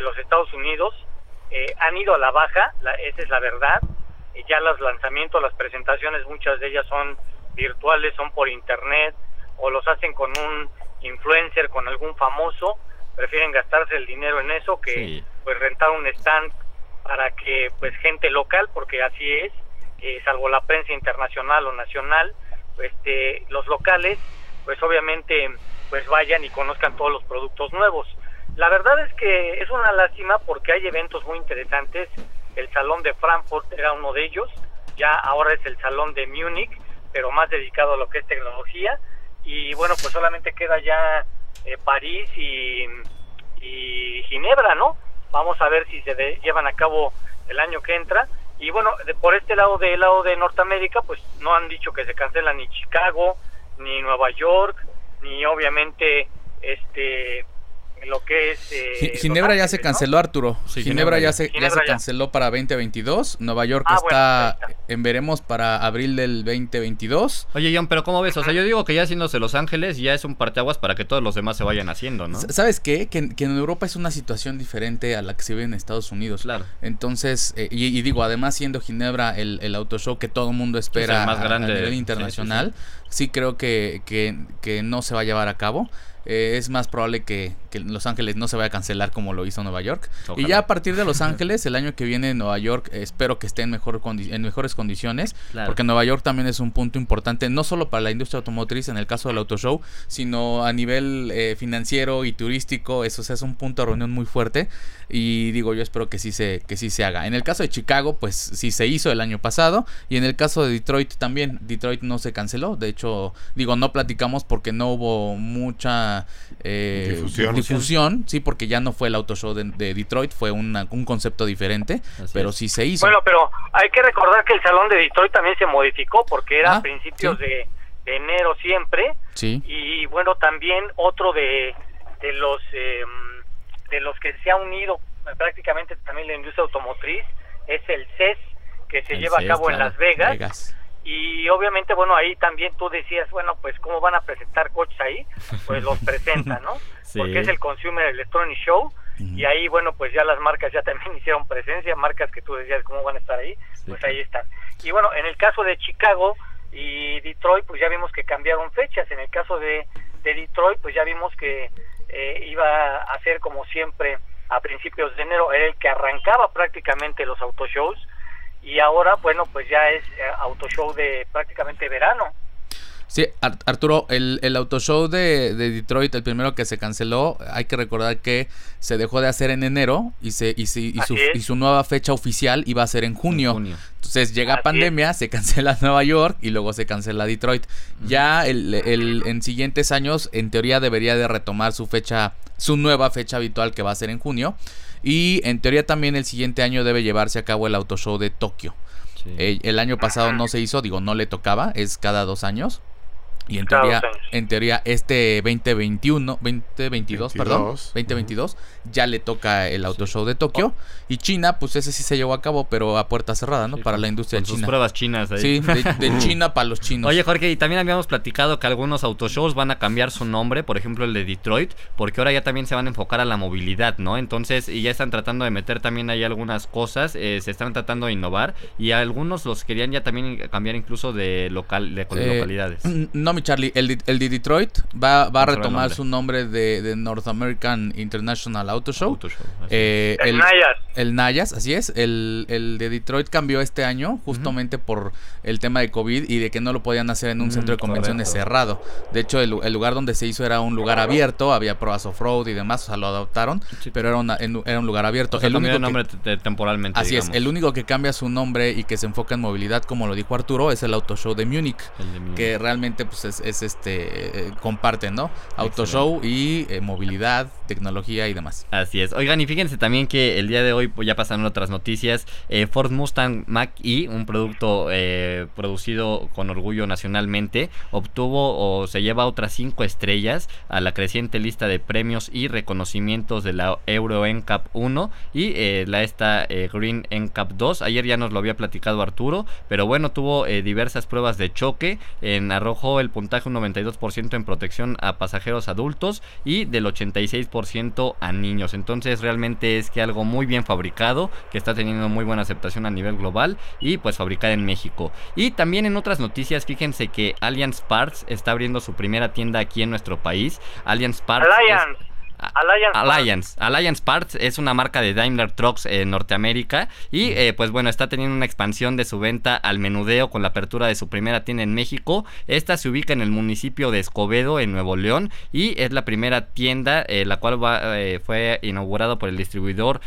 [0.00, 0.94] los Estados Unidos
[1.50, 3.80] eh, han ido a la baja, esa es la verdad.
[4.34, 7.16] Eh, ya los lanzamientos, las presentaciones, muchas de ellas son
[7.54, 9.14] virtuales, son por internet
[9.56, 10.70] o los hacen con un
[11.02, 12.78] influencer, con algún famoso.
[13.16, 16.52] Prefieren gastarse el dinero en eso que pues rentar un stand
[17.02, 19.52] para que pues gente local, porque así es,
[20.00, 22.34] eh, salvo la prensa internacional o nacional,
[22.80, 24.18] este, los locales,
[24.64, 25.50] pues obviamente
[25.90, 28.06] pues vayan y conozcan todos los productos nuevos.
[28.58, 32.08] La verdad es que es una lástima porque hay eventos muy interesantes.
[32.56, 34.50] El Salón de Frankfurt era uno de ellos,
[34.96, 36.76] ya ahora es el Salón de Múnich,
[37.12, 38.98] pero más dedicado a lo que es tecnología.
[39.44, 41.24] Y bueno, pues solamente queda ya
[41.66, 42.84] eh, París y,
[43.60, 44.96] y Ginebra, ¿no?
[45.30, 47.12] Vamos a ver si se llevan a cabo
[47.46, 48.26] el año que entra.
[48.58, 48.90] Y bueno,
[49.20, 52.66] por este lado del lado de Norteamérica, pues no han dicho que se cancela ni
[52.70, 53.36] Chicago,
[53.78, 54.84] ni Nueva York,
[55.22, 56.26] ni obviamente
[56.60, 57.46] este
[58.06, 58.72] lo que es...
[58.72, 60.58] Eh, Ginebra ya se canceló, Arturo.
[60.66, 63.38] Ginebra, ya, se, ya se canceló para 2022.
[63.40, 67.48] Nueva York ah, está, en veremos para abril del 2022.
[67.54, 68.36] Oye, John, pero ¿cómo ves?
[68.36, 71.04] O sea, yo digo que ya haciéndose Los Ángeles ya es un parteaguas para que
[71.04, 72.38] todos los demás se vayan haciendo, ¿no?
[72.48, 73.06] ¿Sabes qué?
[73.06, 76.42] Que, en Europa es una situación diferente a la que se ve en Estados Unidos.
[76.42, 76.64] Claro.
[76.82, 80.78] Entonces, eh, y, digo, además siendo Ginebra el, el auto show que todo el mundo
[80.78, 81.72] espera más grande.
[81.72, 85.88] a, nivel internacional, sí, creo que, que, que no se va a llevar a cabo.
[86.30, 89.62] Eh, es más probable que, Los Ángeles no se vaya a cancelar como lo hizo
[89.62, 90.10] Nueva York.
[90.36, 93.46] Y ya a partir de Los Ángeles, el año que viene Nueva York, espero que
[93.46, 95.34] esté en, mejor en mejores condiciones,
[95.64, 98.98] porque Nueva York también es un punto importante, no solo para la industria automotriz en
[98.98, 103.54] el caso del auto show, sino a nivel eh, financiero y turístico, eso es un
[103.54, 104.68] punto de reunión muy fuerte.
[105.10, 107.26] Y digo, yo espero que sí, se, que sí se haga.
[107.26, 109.86] En el caso de Chicago, pues sí se hizo el año pasado.
[110.10, 112.76] Y en el caso de Detroit también, Detroit no se canceló.
[112.76, 112.97] De hecho,
[113.54, 116.26] digo, no platicamos porque no hubo mucha
[116.64, 117.22] eh,
[117.54, 118.24] difusión.
[118.26, 122.00] sí, porque ya no fue el auto show de, Detroit, fue un concepto diferente,
[122.32, 123.06] pero sí se hizo.
[123.06, 126.72] Bueno, pero hay que recordar que el salón de Detroit también se modificó porque era
[126.72, 127.68] a ah, principios de,
[128.06, 129.14] enero siempre.
[129.34, 129.62] Sí.
[129.66, 131.74] Y bueno, también otro de,
[132.20, 133.08] de los em,
[133.90, 134.98] de los que se ha unido
[135.36, 137.22] prácticamente también la industria automotriz
[137.66, 138.38] es el CES
[138.88, 140.74] que se lleva a cabo en Las Vegas
[141.10, 145.26] y obviamente, bueno, ahí también tú decías, bueno, pues cómo van a presentar coches ahí,
[145.66, 146.74] pues los presentan, ¿no?
[147.16, 151.16] Porque es el Consumer Electronic Show y ahí, bueno, pues ya las marcas ya también
[151.16, 153.56] hicieron presencia, marcas que tú decías cómo van a estar ahí,
[153.86, 154.44] pues ahí están.
[154.84, 156.36] Y bueno, en el caso de Chicago
[156.72, 159.10] y Detroit, pues ya vimos que cambiaron fechas.
[159.10, 159.86] En el caso de,
[160.22, 161.70] de Detroit, pues ya vimos que
[162.10, 164.18] eh, iba a ser como siempre
[164.50, 167.98] a principios de enero, era el que arrancaba prácticamente los autoshows
[168.62, 172.32] y ahora, bueno, pues ya es eh, auto show de prácticamente verano.
[173.08, 177.64] Sí, Arturo, el, el auto show de, de, Detroit, el primero que se canceló, hay
[177.64, 178.48] que recordar que
[178.80, 182.64] se dejó de hacer en enero y, se, y, su, y su nueva fecha oficial
[182.66, 183.56] iba a ser en junio.
[183.56, 187.64] Entonces llega pandemia, se cancela Nueva York y luego se cancela Detroit.
[188.04, 193.08] Ya el, el, en siguientes años, en teoría, debería de retomar su fecha, su nueva
[193.10, 194.54] fecha habitual que va a ser en junio.
[195.02, 198.30] Y en teoría también el siguiente año debe llevarse a cabo el auto show de
[198.30, 198.74] Tokio.
[199.26, 202.80] Eh, el año pasado no se hizo, digo, no le tocaba, es cada dos años.
[203.48, 208.56] Y en teoría, en teoría este 2021, 2022, perdón, 2022
[208.92, 210.74] ya le toca el auto show de Tokio
[211.08, 213.78] y China, pues ese sí se llevó a cabo, pero a puerta cerrada, ¿no?
[213.78, 214.66] para la industria con China.
[214.66, 215.40] pruebas chinas ahí.
[215.40, 217.08] Sí, de, China para los chinos.
[217.08, 220.76] Oye, Jorge, y también habíamos platicado que algunos autoshows van a cambiar su nombre, por
[220.76, 223.98] ejemplo el de Detroit, porque ahora ya también se van a enfocar a la movilidad,
[223.98, 224.18] ¿no?
[224.18, 228.06] Entonces, y ya están tratando de meter también ahí algunas cosas, eh, se están tratando
[228.06, 232.82] de innovar y algunos los querían ya también cambiar incluso de local de eh, localidades.
[233.12, 234.70] No Charlie, el, el de Detroit
[235.02, 239.18] va, a retomar su nombre de, North American International Auto Show.
[239.70, 240.76] Eh, el, Nayas.
[240.94, 241.92] El Nayas, así es.
[241.94, 242.46] El,
[242.78, 245.12] de Detroit cambió este año justamente por
[245.42, 247.78] el tema de COVID y de que no lo podían hacer en un centro de
[247.78, 248.82] convenciones cerrado.
[249.12, 252.54] De hecho, el, lugar donde se hizo era un lugar abierto, había pruebas off-road y
[252.54, 253.62] demás, o sea, lo adoptaron,
[253.92, 255.40] pero era, era un lugar abierto.
[255.40, 256.04] el único nombre
[256.42, 256.98] temporalmente.
[256.98, 260.06] Así es, el único que cambia su nombre y que se enfoca en movilidad, como
[260.06, 261.78] lo dijo Arturo, es el Auto Show de Múnich,
[262.36, 265.30] que realmente pues es este eh, comparten, ¿no?
[265.56, 268.66] Auto show y eh, movilidad, tecnología y demás.
[268.70, 269.12] Así es.
[269.12, 272.26] Oigan, y fíjense también que el día de hoy pues, ya pasaron otras noticias.
[272.48, 274.88] Eh, Ford Mustang Mach-E, un producto
[275.54, 281.68] producido con orgullo nacionalmente, obtuvo o se lleva otras cinco estrellas a la creciente lista
[281.68, 287.82] de premios y reconocimientos de la Euro NCAP 1 y la esta Green NCAP 2.
[287.82, 291.98] Ayer ya nos lo había platicado Arturo, pero bueno, tuvo diversas pruebas de choque.
[292.22, 298.74] En arrojó el puntaje 92% en protección a pasajeros adultos y del 86% a niños.
[298.74, 302.90] Entonces realmente es que algo muy bien fabricado, que está teniendo muy buena aceptación a
[302.90, 305.10] nivel global y pues fabricada en México.
[305.34, 309.82] Y también en otras noticias, fíjense que Allianz Parts está abriendo su primera tienda aquí
[309.82, 310.60] en nuestro país.
[310.84, 311.48] Allianz Parts...
[312.38, 314.02] Alliance, Alliance.
[314.02, 318.36] Parts es una marca de Daimler Trucks en Norteamérica y eh, pues bueno, está teniendo
[318.36, 321.74] una expansión de su venta al menudeo con la apertura de su primera tienda en
[321.74, 322.24] México.
[322.46, 326.46] Esta se ubica en el municipio de Escobedo, en Nuevo León y es la primera
[326.46, 327.58] tienda eh, la cual
[327.96, 330.00] eh, fue inaugurada por el distribuidor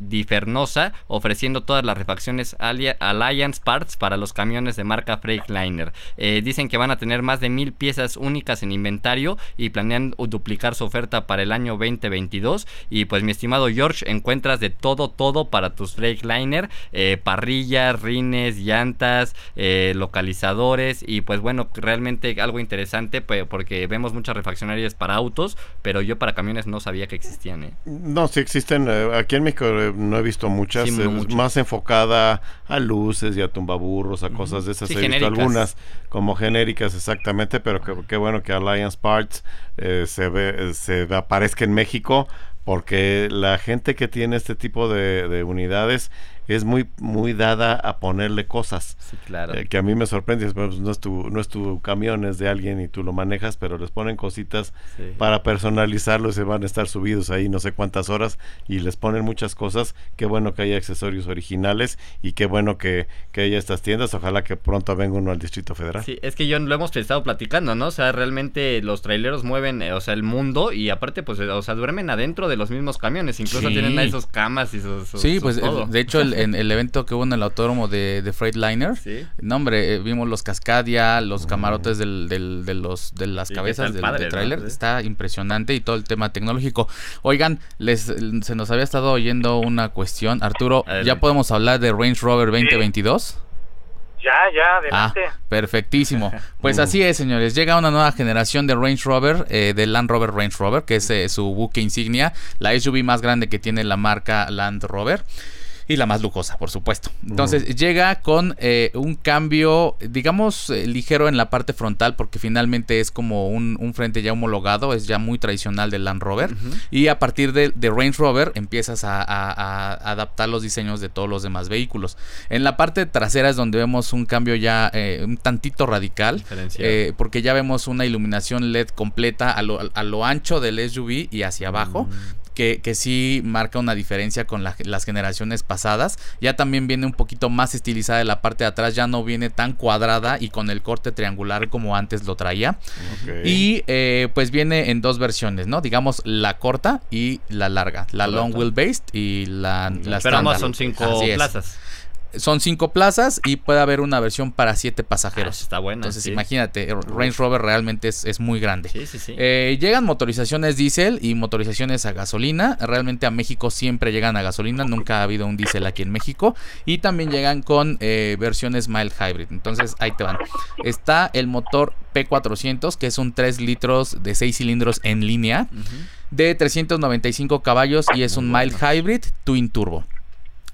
[0.00, 5.92] Difernosa ofreciendo todas las refacciones Alliance Parts para los camiones de marca Freightliner.
[6.16, 10.74] dicen que van a tener más de mil piezas únicas en inventario y planean duplicar
[10.74, 12.66] su oferta para el año año 2022.
[12.90, 18.56] Y pues mi estimado George, encuentras de todo, todo para tus Freightliner, eh, parrillas, rines,
[18.58, 25.14] llantas, eh, localizadores y pues bueno, realmente algo interesante pues, porque vemos muchas refaccionarias para
[25.14, 27.64] autos, pero yo para camiones no sabía que existían.
[27.64, 27.72] ¿eh?
[27.84, 28.86] No, sí existen.
[28.88, 34.22] Eh, aquí en México no he visto muchas, más enfocada a luces y a tumbaburros,
[34.22, 34.90] a cosas de esas.
[34.90, 35.76] he visto algunas
[36.08, 39.44] como genéricas exactamente, pero qué bueno que Alliance Parts
[40.06, 42.28] se ve, se aparezca en México
[42.64, 46.10] porque la gente que tiene este tipo de, unidades
[46.54, 48.96] es muy muy dada a ponerle cosas.
[49.26, 49.54] claro.
[49.54, 52.38] Eh, que a mí me sorprende, pues, no es tu no es tu camión, es
[52.38, 54.72] de alguien y tú lo manejas, pero les ponen cositas
[55.18, 58.38] para personalizarlo y se van a estar subidos ahí no sé cuántas horas
[58.68, 59.94] y les ponen muchas cosas.
[60.16, 64.14] Qué bueno que haya accesorios originales y qué bueno que, que haya estas tiendas.
[64.14, 66.04] Ojalá que pronto venga uno al Distrito Federal.
[66.04, 67.88] Sí, es que yo lo hemos estado platicando, ¿no?
[67.88, 71.62] O sea, realmente los traileros mueven, eh, o sea, el mundo y aparte, pues, o
[71.62, 73.40] sea, duermen adentro de los mismos camiones.
[73.40, 75.08] Incluso tienen esos camas y esos.
[75.08, 78.22] Sí, pues, eh, de hecho, el, en el evento que hubo en el autódromo de,
[78.22, 78.96] de Freightliner.
[78.96, 79.26] ¿Sí?
[79.40, 83.92] No, hombre, eh, vimos los Cascadia, los camarotes del, del, de, los, de las cabezas
[83.92, 84.60] del, trailer.
[84.60, 86.88] Está impresionante y todo el tema tecnológico.
[87.22, 88.12] Oigan, les,
[88.42, 90.42] se nos había estado oyendo una cuestión.
[90.42, 93.38] Arturo, ¿ya podemos hablar de Range Rover 2022?
[94.22, 95.20] Ya, ya, adelante.
[95.26, 96.32] Ah, perfectísimo.
[96.60, 97.54] Pues así es, señores.
[97.54, 101.08] Llega una nueva generación de Range Rover, eh, de Land Rover Range Rover, que es
[101.08, 105.24] eh, su buque insignia, la SUV más grande que tiene la marca Land Rover
[105.90, 107.10] y la más lujosa, por supuesto.
[107.28, 113.00] Entonces llega con eh, un cambio, digamos, eh, ligero en la parte frontal, porque finalmente
[113.00, 116.54] es como un, frente ya homologado, es ya muy tradicional del Land Rover.
[116.92, 121.68] Y a partir de, Range Rover empiezas a, adaptar los diseños de todos los demás
[121.68, 122.16] vehículos.
[122.50, 126.44] En la parte trasera es donde vemos un cambio ya eh, un tantito radical,
[127.16, 129.62] porque ya vemos una iluminación LED completa a
[130.04, 132.04] lo, ancho del SUV y hacia abajo.
[132.04, 136.18] Mm que, que sí marca una diferencia con las generaciones pasadas.
[136.42, 139.48] Ya también viene un poquito más estilizada de la parte de atrás, ya no viene
[139.48, 142.76] tan cuadrada y con el corte triangular como antes lo traía.
[143.46, 145.80] Y eh, pues viene en dos versiones, ¿no?
[145.80, 150.74] Digamos la corta y la larga, la long wheelbase y la, la Pero ambas son
[150.74, 151.78] cinco plazas
[152.36, 155.58] son cinco plazas y puede haber una versión para siete pasajeros.
[155.60, 156.00] Ah, está bueno.
[156.00, 158.88] Entonces imagínate, Range Rover realmente es, muy grande.
[158.88, 159.34] Sí, sí, sí.
[159.36, 162.76] Eh, llegan motorizaciones diésel y motorizaciones a gasolina.
[162.80, 166.54] Realmente a México siempre llegan a gasolina, nunca ha habido un diésel aquí en México.
[166.84, 169.48] Y también llegan con eh, versiones mild hybrid.
[169.50, 170.38] Entonces ahí te van.
[170.84, 175.68] Está el motor P400, que es un 3 litros de 6 cilindros en línea,
[176.30, 180.04] de 395 caballos y es un mild hybrid twin turbo.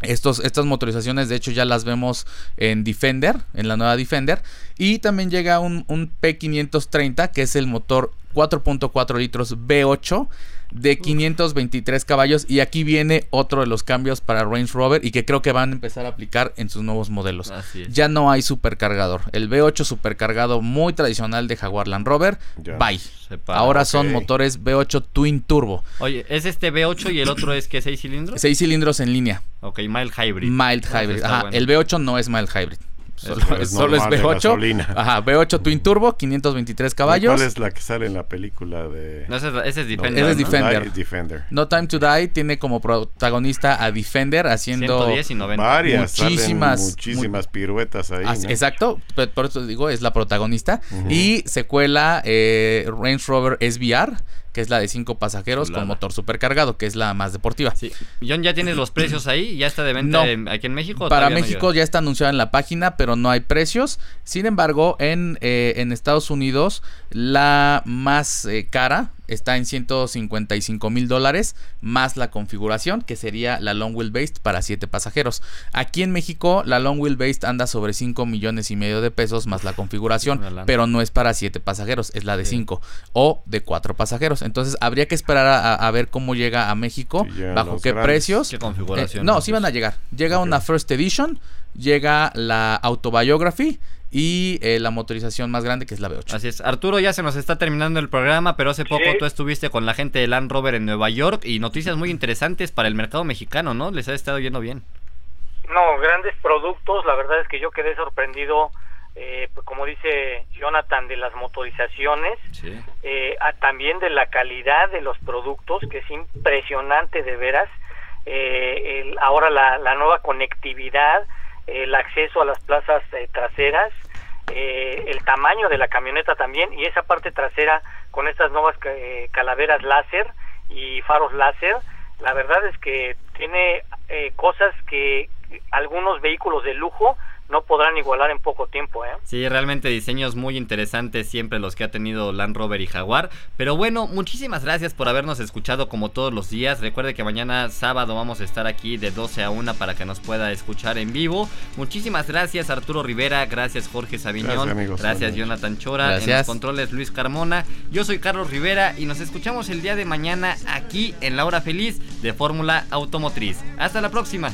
[0.02, 2.26] Estos, estas motorizaciones de hecho ya las vemos
[2.56, 4.42] en Defender, en la nueva Defender.
[4.76, 10.28] Y también llega un, un P530 que es el motor 4.4 litros V8
[10.70, 15.24] de 523 caballos y aquí viene otro de los cambios para Range Rover y que
[15.24, 17.52] creo que van a empezar a aplicar en sus nuevos modelos.
[17.90, 19.22] Ya no hay supercargador.
[19.32, 22.38] El V8 supercargado muy tradicional de Jaguar Land Rover,
[22.78, 23.00] bye.
[23.46, 25.82] Ahora son motores V8 Twin Turbo.
[25.98, 28.40] Oye, ¿es este V8 y el otro es que 6 cilindros?
[28.40, 29.42] 6 cilindros en línea.
[29.60, 30.48] Ok, mild hybrid.
[30.48, 31.22] Mild hybrid.
[31.22, 32.78] Ajá, el V8 no es mild hybrid.
[33.16, 34.86] Solo, es, solo es V8.
[34.94, 37.34] Ajá, V8 Twin Turbo, 523 caballos.
[37.34, 39.24] ¿Cuál es la que sale en la película de.?
[39.28, 40.24] No, ese, es, Defender.
[40.24, 40.92] ese es Defender.
[40.92, 41.44] Defender.
[41.50, 44.98] No Time to Die tiene como protagonista a Defender haciendo.
[45.06, 45.64] 110 y 90.
[45.64, 46.80] Varias, muchísimas.
[46.80, 48.24] Muchísimas piruetas ahí.
[48.48, 49.00] Exacto,
[49.34, 50.80] por eso digo, es la protagonista.
[51.08, 54.16] Y secuela eh, Range Rover SVR
[54.56, 57.76] que es la de cinco pasajeros con motor supercargado, que es la más deportiva.
[57.76, 57.92] Sí.
[58.26, 59.58] John, ¿ya tienes los precios ahí?
[59.58, 61.10] ¿Ya está de venta aquí en México?
[61.10, 64.00] Para México ya está anunciado en la página, pero no hay precios.
[64.24, 71.08] Sin embargo, en, eh, en Estados Unidos, la más eh, cara está en 155 mil
[71.08, 75.42] dólares más la configuración que sería la long wheelbase para 7 pasajeros.
[75.72, 79.64] Aquí en México la long wheelbase anda sobre 5 millones y medio de pesos más
[79.64, 82.80] la configuración, pero no es para 7 pasajeros, es la de 5
[83.12, 84.42] o de 4 pasajeros.
[84.42, 88.50] Entonces habría que esperar a, ver cómo llega a México, bajo qué precios.
[88.50, 89.22] ¿Qué configuración?
[89.22, 89.96] Eh, no, sí van a llegar.
[90.14, 91.38] Llega una First Edition,
[91.74, 93.78] llega la Autobiography
[94.18, 96.32] y eh, la motorización más grande que es la V8.
[96.32, 96.62] Así es.
[96.62, 99.92] Arturo, ya se nos está terminando el programa, pero hace poco tú estuviste con la
[99.92, 103.74] gente de Land Rover en Nueva York y noticias muy interesantes para el mercado mexicano,
[103.74, 103.90] ¿no?
[103.90, 104.84] Les ha estado yendo bien.
[105.68, 107.04] No, grandes productos.
[107.04, 108.70] La verdad es que yo quedé sorprendido,
[109.16, 112.38] eh, pues, como dice Jonathan, de las motorizaciones,
[113.02, 117.68] eh, también de la calidad de los productos, que es impresionante de veras.
[119.20, 121.26] ahora la, la nueva conectividad
[121.66, 123.92] el acceso a las plazas eh, traseras,
[124.52, 129.28] eh, el tamaño de la camioneta también y esa parte trasera con estas nuevas eh,
[129.32, 130.26] calaveras láser
[130.68, 131.76] y faros láser,
[132.20, 135.28] la verdad es que tiene eh, cosas que
[135.70, 137.16] algunos vehículos de lujo
[137.48, 139.04] no podrán igualar en poco tiempo.
[139.04, 139.10] ¿eh?
[139.24, 143.30] Sí, realmente diseños muy interesantes siempre los que ha tenido Land Rover y Jaguar.
[143.56, 146.80] Pero bueno, muchísimas gracias por habernos escuchado como todos los días.
[146.80, 150.20] Recuerde que mañana sábado vamos a estar aquí de 12 a 1 para que nos
[150.20, 151.48] pueda escuchar en vivo.
[151.76, 156.28] Muchísimas gracias Arturo Rivera, gracias Jorge Sabiñón, gracias, gracias Jonathan Chora, gracias.
[156.28, 157.64] en los controles Luis Carmona.
[157.90, 161.60] Yo soy Carlos Rivera y nos escuchamos el día de mañana aquí en La Hora
[161.60, 163.62] Feliz de Fórmula Automotriz.
[163.78, 164.50] Hasta la próxima.